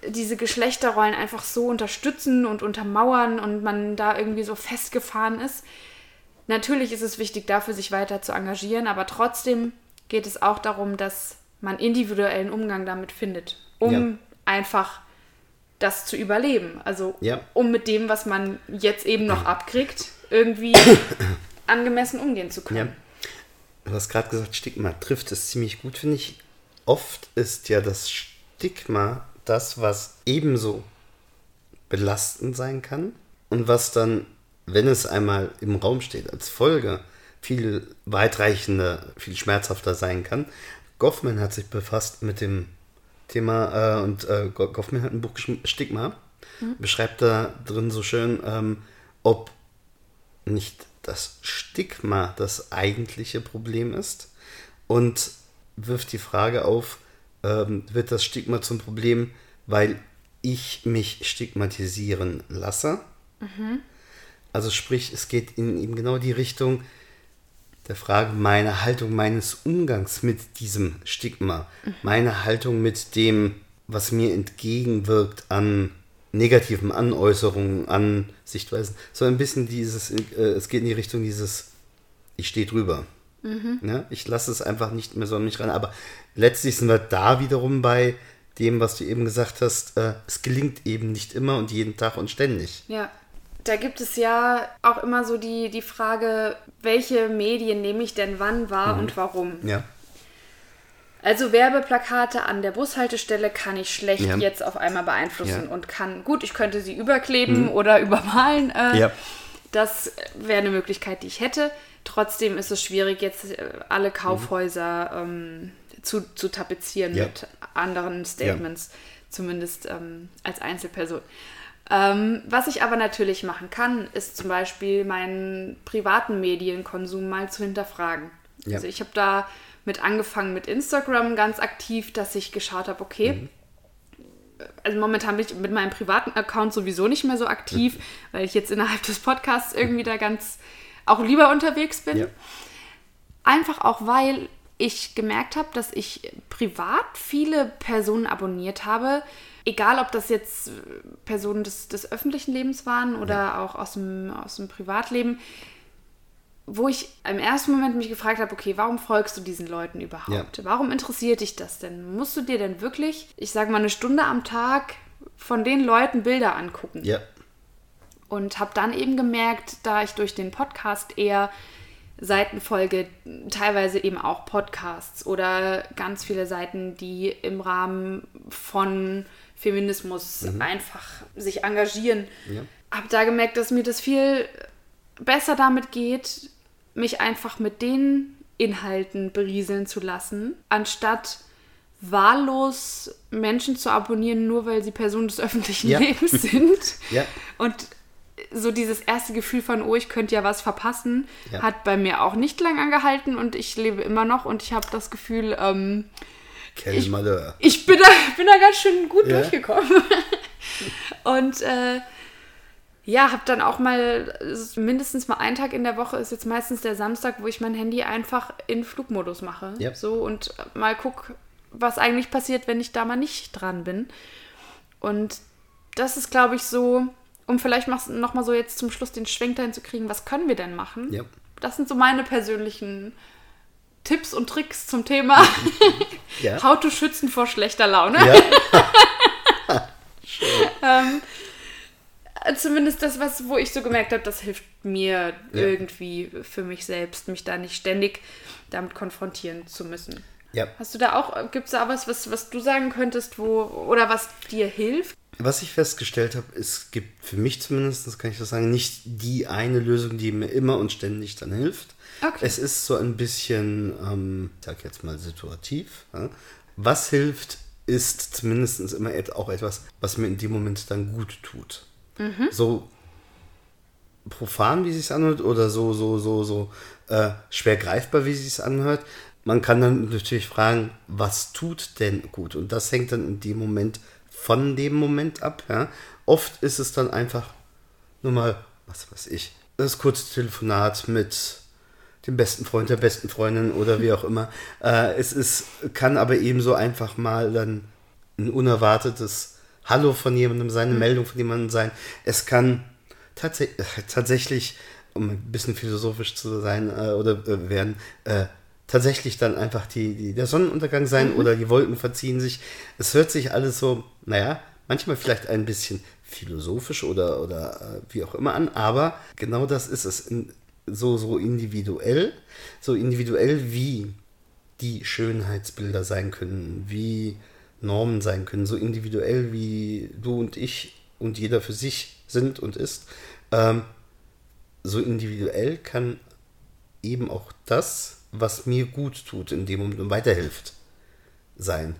diese 0.09 0.35
Geschlechterrollen 0.37 1.13
einfach 1.13 1.43
so 1.43 1.67
unterstützen 1.67 2.45
und 2.45 2.61
untermauern 2.63 3.39
und 3.39 3.63
man 3.63 3.95
da 3.95 4.17
irgendwie 4.17 4.43
so 4.43 4.55
festgefahren 4.55 5.39
ist. 5.41 5.63
Natürlich 6.47 6.91
ist 6.91 7.01
es 7.01 7.19
wichtig, 7.19 7.45
dafür 7.47 7.73
sich 7.73 7.91
weiter 7.91 8.21
zu 8.21 8.31
engagieren, 8.31 8.87
aber 8.87 9.05
trotzdem 9.05 9.71
geht 10.07 10.25
es 10.25 10.41
auch 10.41 10.57
darum, 10.59 10.97
dass 10.97 11.35
man 11.61 11.77
individuellen 11.77 12.49
Umgang 12.51 12.85
damit 12.85 13.11
findet, 13.11 13.57
um 13.79 13.91
Ja. 13.91 14.01
einfach 14.45 15.01
das 15.77 16.05
zu 16.07 16.15
überleben. 16.17 16.81
Also 16.83 17.15
Ja. 17.21 17.39
um 17.53 17.69
mit 17.71 17.87
dem, 17.87 18.09
was 18.09 18.25
man 18.25 18.59
jetzt 18.67 19.05
eben 19.05 19.25
noch 19.27 19.45
abkriegt, 19.45 20.05
irgendwie 20.29 20.73
angemessen 21.67 22.19
umgehen 22.19 22.49
zu 22.51 22.61
Ja. 22.73 22.87
Du 23.89 23.95
hast 23.95 24.09
gerade 24.09 24.29
gesagt, 24.29 24.55
Stigma 24.55 24.91
trifft 24.93 25.31
es 25.31 25.49
ziemlich 25.49 25.81
gut, 25.81 25.97
finde 25.97 26.15
ich. 26.15 26.39
Oft 26.85 27.27
ist 27.35 27.69
ja 27.69 27.81
das 27.81 28.09
Stigma 28.09 29.25
das, 29.45 29.81
was 29.81 30.17
ebenso 30.25 30.83
belastend 31.89 32.55
sein 32.55 32.83
kann 32.83 33.13
und 33.49 33.67
was 33.67 33.91
dann, 33.91 34.27
wenn 34.67 34.87
es 34.87 35.07
einmal 35.07 35.51
im 35.59 35.75
Raum 35.75 36.01
steht, 36.01 36.31
als 36.31 36.49
Folge 36.49 36.99
viel 37.41 37.87
weitreichender, 38.05 39.07
viel 39.17 39.35
schmerzhafter 39.35 39.95
sein 39.95 40.23
kann. 40.23 40.45
Goffman 40.99 41.39
hat 41.39 41.53
sich 41.53 41.65
befasst 41.65 42.21
mit 42.21 42.41
dem 42.41 42.67
Thema 43.27 43.99
äh, 43.99 44.03
und 44.03 44.29
äh, 44.29 44.51
Go- 44.53 44.71
Goffman 44.71 45.01
hat 45.01 45.13
ein 45.13 45.21
Buch 45.21 45.33
geschrieben, 45.33 45.61
Stigma, 45.65 46.15
beschreibt 46.77 47.21
da 47.23 47.53
drin 47.65 47.89
so 47.89 48.03
schön, 48.03 48.39
ähm, 48.45 48.83
ob 49.23 49.49
nicht 50.45 50.85
das 51.09 51.37
Stigma 51.41 52.33
das 52.37 52.71
eigentliche 52.71 53.41
Problem 53.41 53.93
ist 53.93 54.29
und 54.87 55.31
wirft 55.75 56.11
die 56.11 56.19
Frage 56.19 56.65
auf, 56.65 56.99
ähm, 57.43 57.83
wird 57.91 58.11
das 58.11 58.23
Stigma 58.23 58.61
zum 58.61 58.77
Problem, 58.77 59.31
weil 59.65 59.99
ich 60.41 60.85
mich 60.85 61.27
stigmatisieren 61.27 62.43
lasse? 62.47 63.01
Also 64.53 64.69
sprich, 64.69 65.11
es 65.13 65.27
geht 65.27 65.57
in 65.57 65.81
eben 65.81 65.95
genau 65.95 66.17
die 66.17 66.31
Richtung 66.31 66.83
der 67.87 67.95
Frage 67.95 68.33
meiner 68.33 68.83
Haltung, 68.83 69.15
meines 69.15 69.55
Umgangs 69.63 70.21
mit 70.21 70.59
diesem 70.59 70.95
Stigma, 71.05 71.67
meine 72.03 72.45
Haltung 72.45 72.81
mit 72.81 73.15
dem, 73.15 73.55
was 73.87 74.11
mir 74.11 74.33
entgegenwirkt 74.33 75.45
an 75.49 75.91
negativen 76.31 76.91
Anäußerungen, 76.91 77.87
an 77.87 78.29
Sichtweisen. 78.45 78.95
So 79.13 79.25
ein 79.25 79.37
bisschen 79.37 79.67
dieses, 79.67 80.11
äh, 80.11 80.41
es 80.41 80.69
geht 80.69 80.81
in 80.81 80.87
die 80.87 80.93
Richtung 80.93 81.23
dieses, 81.23 81.71
ich 82.37 82.47
stehe 82.47 82.65
drüber. 82.65 83.05
Ne? 83.41 84.05
Ich 84.09 84.27
lasse 84.27 84.51
es 84.51 84.61
einfach 84.61 84.91
nicht 84.91 85.15
mehr 85.15 85.27
so 85.27 85.37
an 85.37 85.45
mich 85.45 85.59
ran. 85.59 85.69
Aber 85.69 85.93
letztlich 86.35 86.75
sind 86.75 86.89
wir 86.89 86.99
da 86.99 87.39
wiederum 87.39 87.81
bei 87.81 88.15
dem, 88.59 88.79
was 88.79 88.97
du 88.97 89.05
eben 89.05 89.23
gesagt 89.23 89.61
hast, 89.61 89.97
äh, 89.97 90.13
es 90.27 90.41
gelingt 90.41 90.85
eben 90.85 91.11
nicht 91.11 91.33
immer 91.33 91.57
und 91.57 91.71
jeden 91.71 91.95
Tag 91.95 92.17
und 92.17 92.29
ständig. 92.29 92.83
Ja, 92.87 93.09
da 93.63 93.77
gibt 93.77 94.01
es 94.01 94.15
ja 94.15 94.67
auch 94.81 95.01
immer 95.03 95.23
so 95.23 95.37
die, 95.37 95.69
die 95.69 95.81
Frage, 95.81 96.55
welche 96.81 97.29
Medien 97.29 97.81
nehme 97.81 98.03
ich 98.03 98.13
denn 98.13 98.39
wann 98.39 98.69
wahr 98.69 98.97
und 98.97 99.15
warum? 99.15 99.53
Ja. 99.63 99.83
Also 101.21 101.51
Werbeplakate 101.51 102.43
an 102.43 102.61
der 102.61 102.71
Bushaltestelle 102.71 103.49
kann 103.49 103.75
ich 103.77 103.93
schlecht 103.93 104.23
Ja. 104.23 104.37
jetzt 104.37 104.63
auf 104.63 104.77
einmal 104.77 105.03
beeinflussen 105.03 105.65
Ja. 105.65 105.73
und 105.73 105.87
kann, 105.87 106.23
gut, 106.23 106.43
ich 106.43 106.53
könnte 106.53 106.79
sie 106.81 106.95
überkleben 106.95 107.67
oder 107.69 107.99
übermalen. 108.01 108.71
Äh, 108.71 108.97
Ja. 108.97 109.11
Das 109.71 110.13
wäre 110.35 110.59
eine 110.59 110.71
Möglichkeit, 110.71 111.21
die 111.21 111.27
ich 111.27 111.41
hätte. 111.41 111.69
Trotzdem 112.05 112.57
ist 112.57 112.71
es 112.71 112.81
schwierig, 112.81 113.21
jetzt 113.21 113.51
äh, 113.51 113.69
alle 113.89 114.09
Kaufhäuser 114.11 115.11
ähm, 115.13 115.71
zu, 116.01 116.21
zu 116.35 116.49
tapezieren 116.49 117.13
mit 117.13 117.45
anderen 117.73 118.23
Statements, 118.25 118.89
zumindest 119.29 119.87
ähm, 119.87 120.29
als 120.43 120.61
Einzelperson. 120.61 121.21
Ähm, 121.91 122.41
was 122.47 122.67
ich 122.67 122.81
aber 122.81 122.95
natürlich 122.95 123.43
machen 123.43 123.69
kann, 123.69 124.07
ist 124.13 124.37
zum 124.37 124.47
Beispiel 124.47 125.03
meinen 125.05 125.75
privaten 125.85 126.39
Medienkonsum 126.39 127.27
mal 127.29 127.49
zu 127.51 127.63
hinterfragen. 127.63 128.31
Ja. 128.65 128.75
Also 128.77 128.87
ich 128.87 128.99
habe 129.01 129.09
da 129.13 129.47
mit 129.89 130.03
angefangen 130.03 130.53
mit 130.53 130.67
Instagram 130.67 131.35
ganz 131.35 131.59
aktiv, 131.59 132.13
dass 132.13 132.35
ich 132.35 132.51
geschaut 132.51 132.87
habe, 132.87 133.01
okay, 133.01 133.49
also 134.83 134.99
momentan 134.99 135.35
bin 135.35 135.47
ich 135.47 135.55
mit 135.55 135.71
meinem 135.71 135.89
privaten 135.89 136.37
Account 136.37 136.73
sowieso 136.73 137.07
nicht 137.07 137.23
mehr 137.23 137.37
so 137.37 137.47
aktiv, 137.47 137.97
weil 138.31 138.45
ich 138.45 138.53
jetzt 138.53 138.69
innerhalb 138.69 139.01
des 139.01 139.17
Podcasts 139.17 139.73
irgendwie 139.73 140.03
da 140.03 140.17
ganz 140.17 140.59
auch 141.07 141.23
lieber 141.23 141.49
unterwegs 141.49 142.01
bin. 142.01 142.19
Ja. 142.19 142.25
Einfach 143.43 143.81
auch, 143.81 144.05
weil 144.05 144.47
ich 144.77 145.15
gemerkt 145.15 145.55
habe, 145.55 145.69
dass 145.73 145.91
ich 145.91 146.31
privat 146.51 147.05
viele 147.15 147.65
Personen 147.79 148.27
abonniert 148.27 148.85
habe. 148.85 149.23
Egal, 149.65 149.97
ob 149.97 150.11
das 150.11 150.29
jetzt 150.29 150.71
Personen 151.25 151.63
des, 151.63 151.87
des 151.87 152.11
öffentlichen 152.11 152.53
Lebens 152.53 152.85
waren 152.85 153.15
oder 153.15 153.59
auch 153.59 153.73
aus 153.73 153.93
dem, 153.93 154.31
aus 154.31 154.57
dem 154.57 154.67
Privatleben, 154.67 155.39
wo 156.71 156.87
ich 156.87 157.09
im 157.27 157.39
ersten 157.39 157.71
Moment 157.71 157.95
mich 157.95 158.09
gefragt 158.09 158.39
habe, 158.39 158.53
okay, 158.53 158.77
warum 158.77 158.99
folgst 158.99 159.35
du 159.35 159.41
diesen 159.41 159.65
Leuten 159.65 160.01
überhaupt? 160.01 160.63
Warum 160.63 160.91
interessiert 160.91 161.41
dich 161.41 161.55
das 161.55 161.79
denn? 161.79 162.15
Musst 162.15 162.37
du 162.37 162.41
dir 162.41 162.59
denn 162.59 162.79
wirklich, 162.79 163.27
ich 163.37 163.49
sage 163.49 163.71
mal, 163.71 163.79
eine 163.79 163.89
Stunde 163.89 164.23
am 164.23 164.43
Tag 164.43 164.95
von 165.35 165.63
den 165.63 165.83
Leuten 165.83 166.21
Bilder 166.21 166.55
angucken? 166.55 167.03
Ja. 167.03 167.19
Und 168.27 168.59
habe 168.59 168.71
dann 168.75 168.93
eben 168.93 169.17
gemerkt, 169.17 169.77
da 169.81 170.03
ich 170.03 170.11
durch 170.11 170.35
den 170.35 170.51
Podcast 170.51 171.17
eher 171.17 171.49
Seiten 172.21 172.61
folge, 172.61 173.07
teilweise 173.49 174.03
eben 174.03 174.19
auch 174.19 174.45
Podcasts 174.45 175.25
oder 175.25 175.83
ganz 175.95 176.23
viele 176.23 176.45
Seiten, 176.45 176.95
die 176.97 177.29
im 177.29 177.61
Rahmen 177.61 178.27
von 178.49 179.25
Feminismus 179.55 180.43
mhm. 180.43 180.61
einfach 180.61 181.07
sich 181.35 181.63
engagieren. 181.63 182.27
Ja. 182.47 182.61
Habe 182.91 183.07
da 183.09 183.23
gemerkt, 183.23 183.57
dass 183.57 183.71
mir 183.71 183.83
das 183.83 183.99
viel 183.99 184.47
besser 185.19 185.55
damit 185.55 185.91
geht, 185.91 186.49
mich 186.93 187.21
einfach 187.21 187.59
mit 187.59 187.81
den 187.81 188.37
Inhalten 188.57 189.31
berieseln 189.31 189.85
zu 189.85 189.99
lassen, 189.99 190.55
anstatt 190.69 191.39
wahllos 192.01 193.15
Menschen 193.31 193.75
zu 193.75 193.89
abonnieren, 193.89 194.47
nur 194.47 194.65
weil 194.65 194.83
sie 194.83 194.91
Personen 194.91 195.27
des 195.27 195.39
öffentlichen 195.39 195.89
ja. 195.89 195.99
Lebens 195.99 196.31
sind. 196.41 196.79
ja. 197.11 197.25
Und 197.57 197.75
so 198.51 198.71
dieses 198.71 199.01
erste 199.01 199.33
Gefühl 199.33 199.61
von, 199.61 199.81
oh, 199.81 199.95
ich 199.95 200.09
könnte 200.09 200.33
ja 200.33 200.43
was 200.43 200.61
verpassen, 200.61 201.27
ja. 201.51 201.61
hat 201.61 201.83
bei 201.83 201.97
mir 201.97 202.21
auch 202.21 202.35
nicht 202.35 202.59
lang 202.61 202.79
angehalten 202.79 203.37
und 203.37 203.55
ich 203.55 203.75
lebe 203.75 204.01
immer 204.01 204.25
noch 204.25 204.45
und 204.45 204.63
ich 204.63 204.73
habe 204.73 204.87
das 204.91 205.11
Gefühl, 205.11 205.57
ähm, 205.59 206.05
ich, 206.75 207.11
ich, 207.59 207.85
bin, 207.85 207.97
da, 207.97 208.07
bin 208.37 208.45
da 208.45 208.57
ganz 208.57 208.77
schön 208.77 209.09
gut 209.09 209.27
ja. 209.27 209.39
durchgekommen. 209.39 209.91
und 211.25 211.61
äh, 211.61 211.99
ja, 213.09 213.31
habe 213.31 213.41
dann 213.45 213.59
auch 213.59 213.79
mal 213.79 214.37
mindestens 214.75 215.27
mal 215.27 215.37
einen 215.37 215.55
Tag 215.55 215.73
in 215.73 215.83
der 215.83 215.97
Woche 215.97 216.17
ist 216.17 216.31
jetzt 216.31 216.45
meistens 216.45 216.81
der 216.81 216.95
Samstag, 216.95 217.41
wo 217.41 217.47
ich 217.47 217.59
mein 217.59 217.73
Handy 217.73 218.03
einfach 218.03 218.53
in 218.67 218.83
Flugmodus 218.83 219.41
mache. 219.41 219.73
Yep. 219.79 219.95
So 219.95 220.13
und 220.13 220.53
mal 220.75 220.95
guck, 220.95 221.33
was 221.71 221.97
eigentlich 221.97 222.29
passiert, 222.29 222.67
wenn 222.67 222.79
ich 222.79 222.91
da 222.91 223.05
mal 223.05 223.15
nicht 223.15 223.51
dran 223.51 223.83
bin. 223.83 224.09
Und 224.99 225.37
das 225.95 226.17
ist, 226.17 226.29
glaube 226.29 226.55
ich, 226.55 226.61
so, 226.61 227.07
um 227.47 227.57
vielleicht 227.57 227.87
noch 227.87 228.33
mal 228.35 228.43
so 228.43 228.53
jetzt 228.53 228.77
zum 228.77 228.91
Schluss 228.91 229.11
den 229.11 229.25
Schwenk 229.25 229.55
dahin 229.55 229.73
zu 229.73 229.81
kriegen, 229.81 230.07
was 230.07 230.25
können 230.25 230.47
wir 230.47 230.55
denn 230.55 230.75
machen? 230.75 231.11
Yep. 231.11 231.25
Das 231.61 231.77
sind 231.77 231.89
so 231.89 231.95
meine 231.95 232.23
persönlichen 232.23 233.13
Tipps 234.03 234.35
und 234.35 234.47
Tricks 234.47 234.85
zum 234.85 235.03
Thema 235.03 235.43
ja. 236.41 236.61
How 236.63 236.79
to 236.79 236.91
schützen 236.91 237.27
vor 237.27 237.47
schlechter 237.47 237.87
Laune. 237.87 238.19
Ja. 238.19 238.93
ähm, 240.83 241.21
zumindest 242.55 243.01
das, 243.01 243.19
was, 243.19 243.47
wo 243.47 243.57
ich 243.57 243.71
so 243.71 243.81
gemerkt 243.81 244.11
habe, 244.11 244.23
das 244.23 244.41
hilft 244.41 244.63
mir 244.83 245.33
ja. 245.53 245.61
irgendwie 245.61 246.31
für 246.43 246.63
mich 246.63 246.85
selbst, 246.85 247.27
mich 247.27 247.43
da 247.43 247.57
nicht 247.57 247.75
ständig 247.75 248.21
damit 248.69 248.93
konfrontieren 248.93 249.67
zu 249.67 249.85
müssen. 249.85 250.23
Ja. 250.51 250.67
Hast 250.79 250.93
du 250.95 250.97
da 250.97 251.13
auch, 251.13 251.51
gibt 251.51 251.65
es 251.65 251.71
da 251.71 251.87
was, 251.87 252.07
was, 252.07 252.31
was 252.31 252.49
du 252.49 252.59
sagen 252.59 252.89
könntest, 252.89 253.37
wo, 253.37 253.63
oder 253.63 254.09
was 254.09 254.29
dir 254.51 254.67
hilft? 254.67 255.15
Was 255.37 255.61
ich 255.61 255.71
festgestellt 255.71 256.35
habe, 256.35 256.47
es 256.55 256.91
gibt 256.91 257.23
für 257.23 257.37
mich 257.37 257.61
zumindest, 257.61 258.19
kann 258.19 258.31
ich 258.31 258.39
das 258.39 258.49
sagen, 258.49 258.71
nicht 258.71 259.01
die 259.05 259.47
eine 259.47 259.79
Lösung, 259.79 260.17
die 260.17 260.31
mir 260.31 260.47
immer 260.47 260.77
und 260.77 260.91
ständig 260.91 261.35
dann 261.35 261.53
hilft. 261.53 261.95
Okay. 262.21 262.45
Es 262.45 262.57
ist 262.57 262.85
so 262.85 262.97
ein 262.97 263.15
bisschen, 263.15 263.93
ähm, 264.03 264.49
ich 264.59 264.65
sag 264.65 264.83
jetzt 264.83 265.03
mal 265.03 265.17
situativ. 265.17 266.05
Ja? 266.13 266.29
Was 266.75 267.09
hilft, 267.09 267.59
ist 267.85 268.35
zumindest 268.35 268.79
immer 268.93 269.11
auch 269.35 269.49
etwas, 269.49 269.81
was 269.99 270.17
mir 270.17 270.27
in 270.27 270.37
dem 270.37 270.51
Moment 270.51 270.91
dann 270.91 271.13
gut 271.13 271.39
tut. 271.41 271.85
Mhm. 272.19 272.49
So 272.51 272.87
profan, 274.29 274.85
wie 274.85 274.89
es 274.89 274.97
sich 274.97 275.11
anhört, 275.11 275.41
oder 275.41 275.69
so, 275.69 275.93
so, 275.93 276.19
so, 276.19 276.43
so 276.43 276.71
äh, 277.07 277.31
schwer 277.49 277.77
greifbar, 277.77 278.25
wie 278.25 278.31
es 278.31 278.43
sich 278.43 278.63
anhört. 278.63 279.03
Man 279.43 279.61
kann 279.61 279.81
dann 279.81 280.09
natürlich 280.09 280.47
fragen, 280.47 280.91
was 281.07 281.53
tut 281.53 281.99
denn 281.99 282.23
gut? 282.31 282.55
Und 282.55 282.71
das 282.71 282.91
hängt 282.91 283.11
dann 283.11 283.25
in 283.25 283.39
dem 283.39 283.57
Moment 283.57 283.99
von 284.29 284.75
dem 284.75 284.93
Moment 284.93 285.41
ab. 285.41 285.63
Ja? 285.67 285.87
Oft 286.25 286.61
ist 286.61 286.79
es 286.79 286.93
dann 286.93 287.09
einfach 287.09 287.53
nur 288.21 288.33
mal, 288.33 288.63
was 288.85 289.11
weiß 289.11 289.27
ich, 289.27 289.55
das 289.77 289.97
kurze 289.97 290.33
Telefonat 290.33 291.07
mit 291.07 291.61
dem 292.27 292.35
besten 292.35 292.65
Freund 292.65 292.89
der 292.89 292.97
besten 292.97 293.29
Freundin 293.29 293.71
oder 293.71 294.01
wie 294.01 294.11
auch 294.11 294.25
immer. 294.25 294.49
Äh, 294.83 295.13
es 295.15 295.31
ist, 295.33 295.63
kann 295.93 296.17
aber 296.17 296.35
ebenso 296.35 296.73
einfach 296.73 297.17
mal 297.17 297.51
dann 297.53 297.85
ein 298.37 298.49
unerwartetes 298.49 299.48
Hallo 299.89 300.13
von 300.13 300.37
jemandem 300.37 300.69
sein, 300.69 300.89
eine 300.89 300.93
mhm. 300.93 300.99
Meldung 300.99 301.25
von 301.25 301.37
jemandem 301.39 301.71
sein. 301.71 301.89
Es 302.23 302.45
kann 302.45 302.83
tats 303.33 303.63
tatsächlich, 304.07 304.77
um 305.15 305.31
ein 305.31 305.51
bisschen 305.51 305.73
philosophisch 305.73 306.35
zu 306.35 306.61
sein 306.61 306.89
äh, 306.89 307.13
oder 307.13 307.31
äh, 307.47 307.69
werden, 307.69 307.95
äh, 308.23 308.45
tatsächlich 308.85 309.39
dann 309.39 309.57
einfach 309.57 309.87
die, 309.87 310.13
die, 310.13 310.33
der 310.33 310.45
Sonnenuntergang 310.45 311.07
sein 311.07 311.31
mhm. 311.31 311.39
oder 311.39 311.55
die 311.55 311.69
Wolken 311.69 311.95
verziehen 311.95 312.39
sich. 312.39 312.59
Es 312.99 313.15
hört 313.15 313.31
sich 313.31 313.51
alles 313.51 313.79
so, 313.79 314.03
naja, 314.25 314.61
manchmal 314.87 315.15
vielleicht 315.15 315.47
ein 315.47 315.65
bisschen 315.65 316.03
philosophisch 316.21 317.03
oder, 317.03 317.41
oder 317.41 317.81
äh, 317.81 318.13
wie 318.13 318.23
auch 318.23 318.35
immer 318.35 318.53
an, 318.53 318.69
aber 318.69 319.17
genau 319.37 319.65
das 319.65 319.87
ist 319.87 320.05
es. 320.05 320.19
In, 320.19 320.53
so, 320.91 321.17
so 321.17 321.37
individuell, 321.37 322.33
so 322.81 322.95
individuell 322.95 323.71
wie 323.71 324.13
die 324.81 325.03
Schönheitsbilder 325.05 326.03
sein 326.03 326.31
können, 326.31 326.85
wie 326.87 327.37
Normen 327.81 328.21
sein 328.21 328.45
können, 328.45 328.65
so 328.65 328.75
individuell 328.75 329.51
wie 329.51 330.09
du 330.21 330.39
und 330.39 330.57
ich 330.57 330.95
und 331.19 331.37
jeder 331.37 331.61
für 331.61 331.73
sich 331.73 332.23
sind 332.27 332.59
und 332.59 332.75
ist, 332.75 333.07
ähm, 333.51 333.83
so 334.83 334.99
individuell 334.99 335.77
kann 335.77 336.19
eben 337.01 337.29
auch 337.29 337.51
das, 337.65 338.21
was 338.31 338.65
mir 338.65 338.85
gut 338.85 339.25
tut, 339.25 339.51
in 339.51 339.65
dem 339.65 339.79
Moment 339.79 340.09
weiterhilft, 340.09 340.73
sein. 341.57 341.95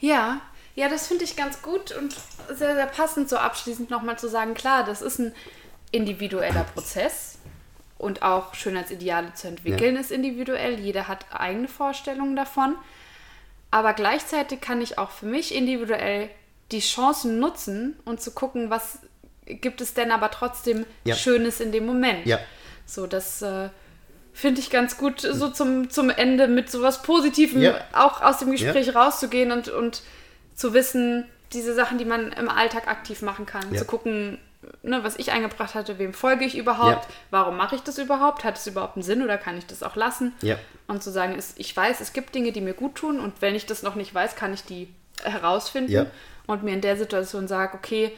Ja, 0.00 0.40
ja, 0.74 0.88
das 0.88 1.08
finde 1.08 1.24
ich 1.24 1.36
ganz 1.36 1.62
gut 1.62 1.92
und 1.92 2.14
sehr, 2.48 2.74
sehr 2.74 2.86
passend, 2.86 3.28
so 3.28 3.36
abschließend 3.36 3.90
nochmal 3.90 4.18
zu 4.18 4.28
sagen, 4.28 4.54
klar, 4.54 4.84
das 4.84 5.02
ist 5.02 5.18
ein 5.18 5.34
individueller 5.90 6.64
Prozess 6.64 7.38
und 7.98 8.22
auch 8.22 8.54
Schönheitsideale 8.54 9.34
zu 9.34 9.48
entwickeln 9.48 9.96
ja. 9.96 10.00
ist 10.00 10.12
individuell. 10.12 10.78
Jeder 10.78 11.08
hat 11.08 11.26
eigene 11.32 11.68
Vorstellungen 11.68 12.36
davon. 12.36 12.76
Aber 13.70 13.92
gleichzeitig 13.92 14.60
kann 14.60 14.80
ich 14.80 14.98
auch 14.98 15.10
für 15.10 15.26
mich 15.26 15.54
individuell 15.54 16.30
die 16.72 16.80
Chancen 16.80 17.38
nutzen 17.38 17.98
und 18.04 18.20
zu 18.20 18.30
gucken, 18.30 18.70
was 18.70 19.00
gibt 19.46 19.80
es 19.80 19.94
denn 19.94 20.10
aber 20.10 20.30
trotzdem 20.30 20.84
ja. 21.04 21.14
Schönes 21.14 21.60
in 21.60 21.72
dem 21.72 21.86
Moment. 21.86 22.26
Ja. 22.26 22.38
So, 22.86 23.06
das 23.06 23.42
äh, 23.42 23.70
finde 24.32 24.60
ich 24.60 24.70
ganz 24.70 24.98
gut, 24.98 25.20
so 25.20 25.48
zum, 25.50 25.90
zum 25.90 26.10
Ende 26.10 26.48
mit 26.48 26.70
sowas 26.70 27.02
Positivem 27.02 27.62
ja. 27.62 27.80
auch 27.92 28.20
aus 28.20 28.38
dem 28.38 28.50
Gespräch 28.50 28.94
rauszugehen 28.94 29.52
und, 29.52 29.68
und 29.68 30.02
zu 30.54 30.74
wissen, 30.74 31.26
diese 31.52 31.74
Sachen, 31.74 31.98
die 31.98 32.04
man 32.04 32.32
im 32.32 32.48
Alltag 32.48 32.88
aktiv 32.88 33.22
machen 33.22 33.46
kann, 33.46 33.74
zu 33.74 33.84
gucken, 33.84 34.38
ne, 34.82 35.04
was 35.04 35.16
ich 35.16 35.30
eingebracht 35.30 35.74
hatte, 35.74 35.98
wem 35.98 36.12
folge 36.12 36.44
ich 36.44 36.56
überhaupt, 36.56 37.04
ja. 37.04 37.14
warum 37.30 37.56
mache 37.56 37.76
ich 37.76 37.82
das 37.82 37.98
überhaupt, 37.98 38.44
hat 38.44 38.56
es 38.56 38.66
überhaupt 38.66 38.96
einen 38.96 39.02
Sinn 39.02 39.22
oder 39.22 39.38
kann 39.38 39.56
ich 39.56 39.66
das 39.66 39.82
auch 39.82 39.96
lassen? 39.96 40.34
Ja. 40.42 40.58
Und 40.86 41.02
zu 41.02 41.10
sagen, 41.10 41.34
ist, 41.34 41.58
ich 41.58 41.76
weiß, 41.76 42.00
es 42.00 42.12
gibt 42.12 42.34
Dinge, 42.34 42.52
die 42.52 42.60
mir 42.60 42.74
gut 42.74 42.96
tun 42.96 43.20
und 43.20 43.40
wenn 43.40 43.54
ich 43.54 43.66
das 43.66 43.82
noch 43.82 43.94
nicht 43.94 44.14
weiß, 44.14 44.36
kann 44.36 44.52
ich 44.52 44.64
die 44.64 44.88
herausfinden 45.22 45.92
ja. 45.92 46.06
und 46.46 46.62
mir 46.62 46.72
in 46.72 46.80
der 46.80 46.96
Situation 46.96 47.48
sagen, 47.48 47.76
okay, 47.76 48.12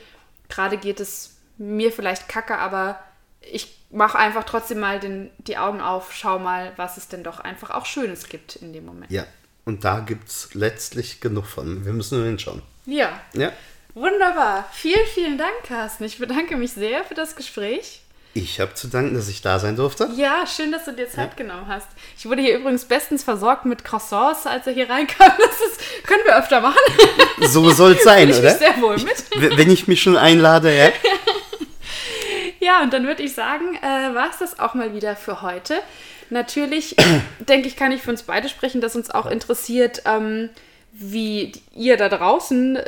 gerade 0.48 0.76
geht 0.76 1.00
es 1.00 1.36
mir 1.58 1.92
vielleicht 1.92 2.28
kacke, 2.28 2.58
aber 2.58 2.98
ich 3.40 3.78
mache 3.90 4.18
einfach 4.18 4.44
trotzdem 4.44 4.80
mal 4.80 5.00
den, 5.00 5.30
die 5.38 5.58
Augen 5.58 5.80
auf, 5.80 6.12
schau 6.14 6.38
mal, 6.38 6.72
was 6.76 6.96
es 6.96 7.08
denn 7.08 7.22
doch 7.22 7.40
einfach 7.40 7.70
auch 7.70 7.86
Schönes 7.86 8.28
gibt 8.28 8.56
in 8.56 8.72
dem 8.72 8.86
Moment. 8.86 9.10
Ja, 9.10 9.24
und 9.64 9.84
da 9.84 10.00
gibt 10.00 10.28
es 10.28 10.54
letztlich 10.54 11.20
genug 11.20 11.46
von. 11.46 11.84
Wir 11.84 11.92
müssen 11.92 12.18
nur 12.18 12.26
hinschauen. 12.26 12.62
Ja. 12.86 13.20
Ja. 13.34 13.52
Wunderbar. 13.94 14.68
Vielen, 14.72 15.06
vielen 15.06 15.38
Dank, 15.38 15.52
Carsten. 15.66 16.04
Ich 16.04 16.18
bedanke 16.18 16.56
mich 16.56 16.72
sehr 16.72 17.04
für 17.04 17.14
das 17.14 17.34
Gespräch. 17.34 18.00
Ich 18.32 18.60
habe 18.60 18.74
zu 18.74 18.86
danken, 18.86 19.16
dass 19.16 19.28
ich 19.28 19.42
da 19.42 19.58
sein 19.58 19.74
durfte. 19.74 20.08
Ja, 20.14 20.46
schön, 20.46 20.70
dass 20.70 20.84
du 20.84 20.92
dir 20.92 21.08
Zeit 21.08 21.30
ja. 21.30 21.36
genommen 21.36 21.66
hast. 21.66 21.88
Ich 22.16 22.26
wurde 22.26 22.42
hier 22.42 22.58
übrigens 22.58 22.84
bestens 22.84 23.24
versorgt 23.24 23.64
mit 23.64 23.82
Croissants, 23.82 24.46
als 24.46 24.68
er 24.68 24.72
hier 24.72 24.88
reinkam. 24.88 25.32
Das 25.36 25.60
ist, 25.72 26.06
können 26.06 26.22
wir 26.24 26.38
öfter 26.38 26.60
machen. 26.60 26.78
So 27.40 27.70
soll 27.70 27.92
es 27.92 28.04
sein, 28.04 28.28
ich 28.28 28.38
oder? 28.38 28.54
sehr 28.54 28.80
wohl 28.80 28.96
mit. 28.98 29.56
Wenn 29.56 29.70
ich 29.70 29.88
mich 29.88 30.00
schon 30.00 30.16
einlade, 30.16 30.76
ja. 30.76 30.90
ja, 32.60 32.82
und 32.82 32.92
dann 32.92 33.06
würde 33.06 33.24
ich 33.24 33.34
sagen, 33.34 33.76
äh, 33.76 34.14
war 34.14 34.30
es 34.30 34.38
das 34.38 34.60
auch 34.60 34.74
mal 34.74 34.94
wieder 34.94 35.16
für 35.16 35.42
heute. 35.42 35.80
Natürlich, 36.28 36.94
denke 37.40 37.66
ich, 37.66 37.74
kann 37.74 37.90
ich 37.90 38.02
für 38.02 38.10
uns 38.10 38.22
beide 38.22 38.48
sprechen, 38.48 38.80
dass 38.80 38.94
uns 38.94 39.10
auch 39.10 39.26
interessiert, 39.26 40.02
ähm, 40.04 40.50
wie 40.92 41.52
ihr 41.72 41.96
da 41.96 42.08
draußen 42.08 42.78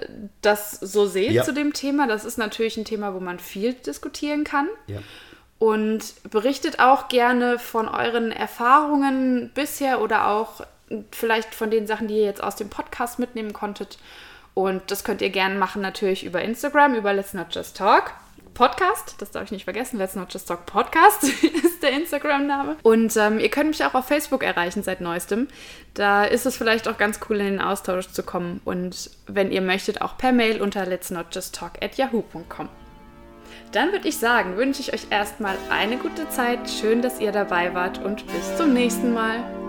das 0.40 0.72
so 0.72 1.06
seht 1.06 1.32
ja. 1.32 1.44
zu 1.44 1.52
dem 1.52 1.72
Thema. 1.72 2.06
Das 2.06 2.24
ist 2.24 2.38
natürlich 2.38 2.76
ein 2.76 2.84
Thema, 2.84 3.14
wo 3.14 3.20
man 3.20 3.38
viel 3.38 3.74
diskutieren 3.74 4.44
kann. 4.44 4.68
Ja. 4.86 4.98
Und 5.58 6.14
berichtet 6.28 6.80
auch 6.80 7.08
gerne 7.08 7.58
von 7.58 7.88
euren 7.88 8.32
Erfahrungen 8.32 9.50
bisher 9.54 10.00
oder 10.00 10.28
auch 10.28 10.62
vielleicht 11.12 11.54
von 11.54 11.70
den 11.70 11.86
Sachen, 11.86 12.08
die 12.08 12.16
ihr 12.16 12.24
jetzt 12.24 12.42
aus 12.42 12.56
dem 12.56 12.68
Podcast 12.68 13.18
mitnehmen 13.18 13.52
konntet. 13.52 13.98
Und 14.54 14.90
das 14.90 15.04
könnt 15.04 15.22
ihr 15.22 15.30
gerne 15.30 15.54
machen 15.54 15.80
natürlich 15.80 16.24
über 16.24 16.42
Instagram, 16.42 16.94
über 16.94 17.12
Let's 17.12 17.32
Not 17.32 17.54
Just 17.54 17.76
Talk. 17.76 18.12
Podcast, 18.54 19.16
das 19.18 19.30
darf 19.30 19.44
ich 19.44 19.50
nicht 19.52 19.64
vergessen, 19.64 19.98
Let's 19.98 20.14
Not 20.14 20.32
Just 20.32 20.48
Talk 20.48 20.66
Podcast 20.66 21.24
ist 21.42 21.82
der 21.82 21.92
Instagram-Name. 21.92 22.76
Und 22.82 23.16
ähm, 23.16 23.38
ihr 23.38 23.50
könnt 23.50 23.68
mich 23.68 23.84
auch 23.84 23.94
auf 23.94 24.06
Facebook 24.06 24.42
erreichen 24.42 24.82
seit 24.82 25.00
neuestem. 25.00 25.48
Da 25.94 26.24
ist 26.24 26.46
es 26.46 26.56
vielleicht 26.56 26.88
auch 26.88 26.98
ganz 26.98 27.20
cool, 27.28 27.40
in 27.40 27.46
den 27.46 27.60
Austausch 27.60 28.08
zu 28.08 28.22
kommen. 28.22 28.60
Und 28.64 29.10
wenn 29.26 29.50
ihr 29.50 29.62
möchtet, 29.62 30.00
auch 30.00 30.16
per 30.16 30.32
Mail 30.32 30.60
unter 30.60 30.86
let's 30.86 31.10
not 31.10 31.26
just 31.32 31.54
talk 31.54 31.72
at 31.82 31.96
yahoo.com. 31.96 32.68
Dann 33.72 33.92
würde 33.92 34.08
ich 34.08 34.18
sagen, 34.18 34.56
wünsche 34.56 34.80
ich 34.80 34.92
euch 34.92 35.06
erstmal 35.10 35.56
eine 35.70 35.96
gute 35.96 36.28
Zeit. 36.28 36.68
Schön, 36.68 37.02
dass 37.02 37.20
ihr 37.20 37.32
dabei 37.32 37.74
wart 37.74 37.98
und 37.98 38.26
bis 38.26 38.56
zum 38.56 38.72
nächsten 38.74 39.14
Mal. 39.14 39.61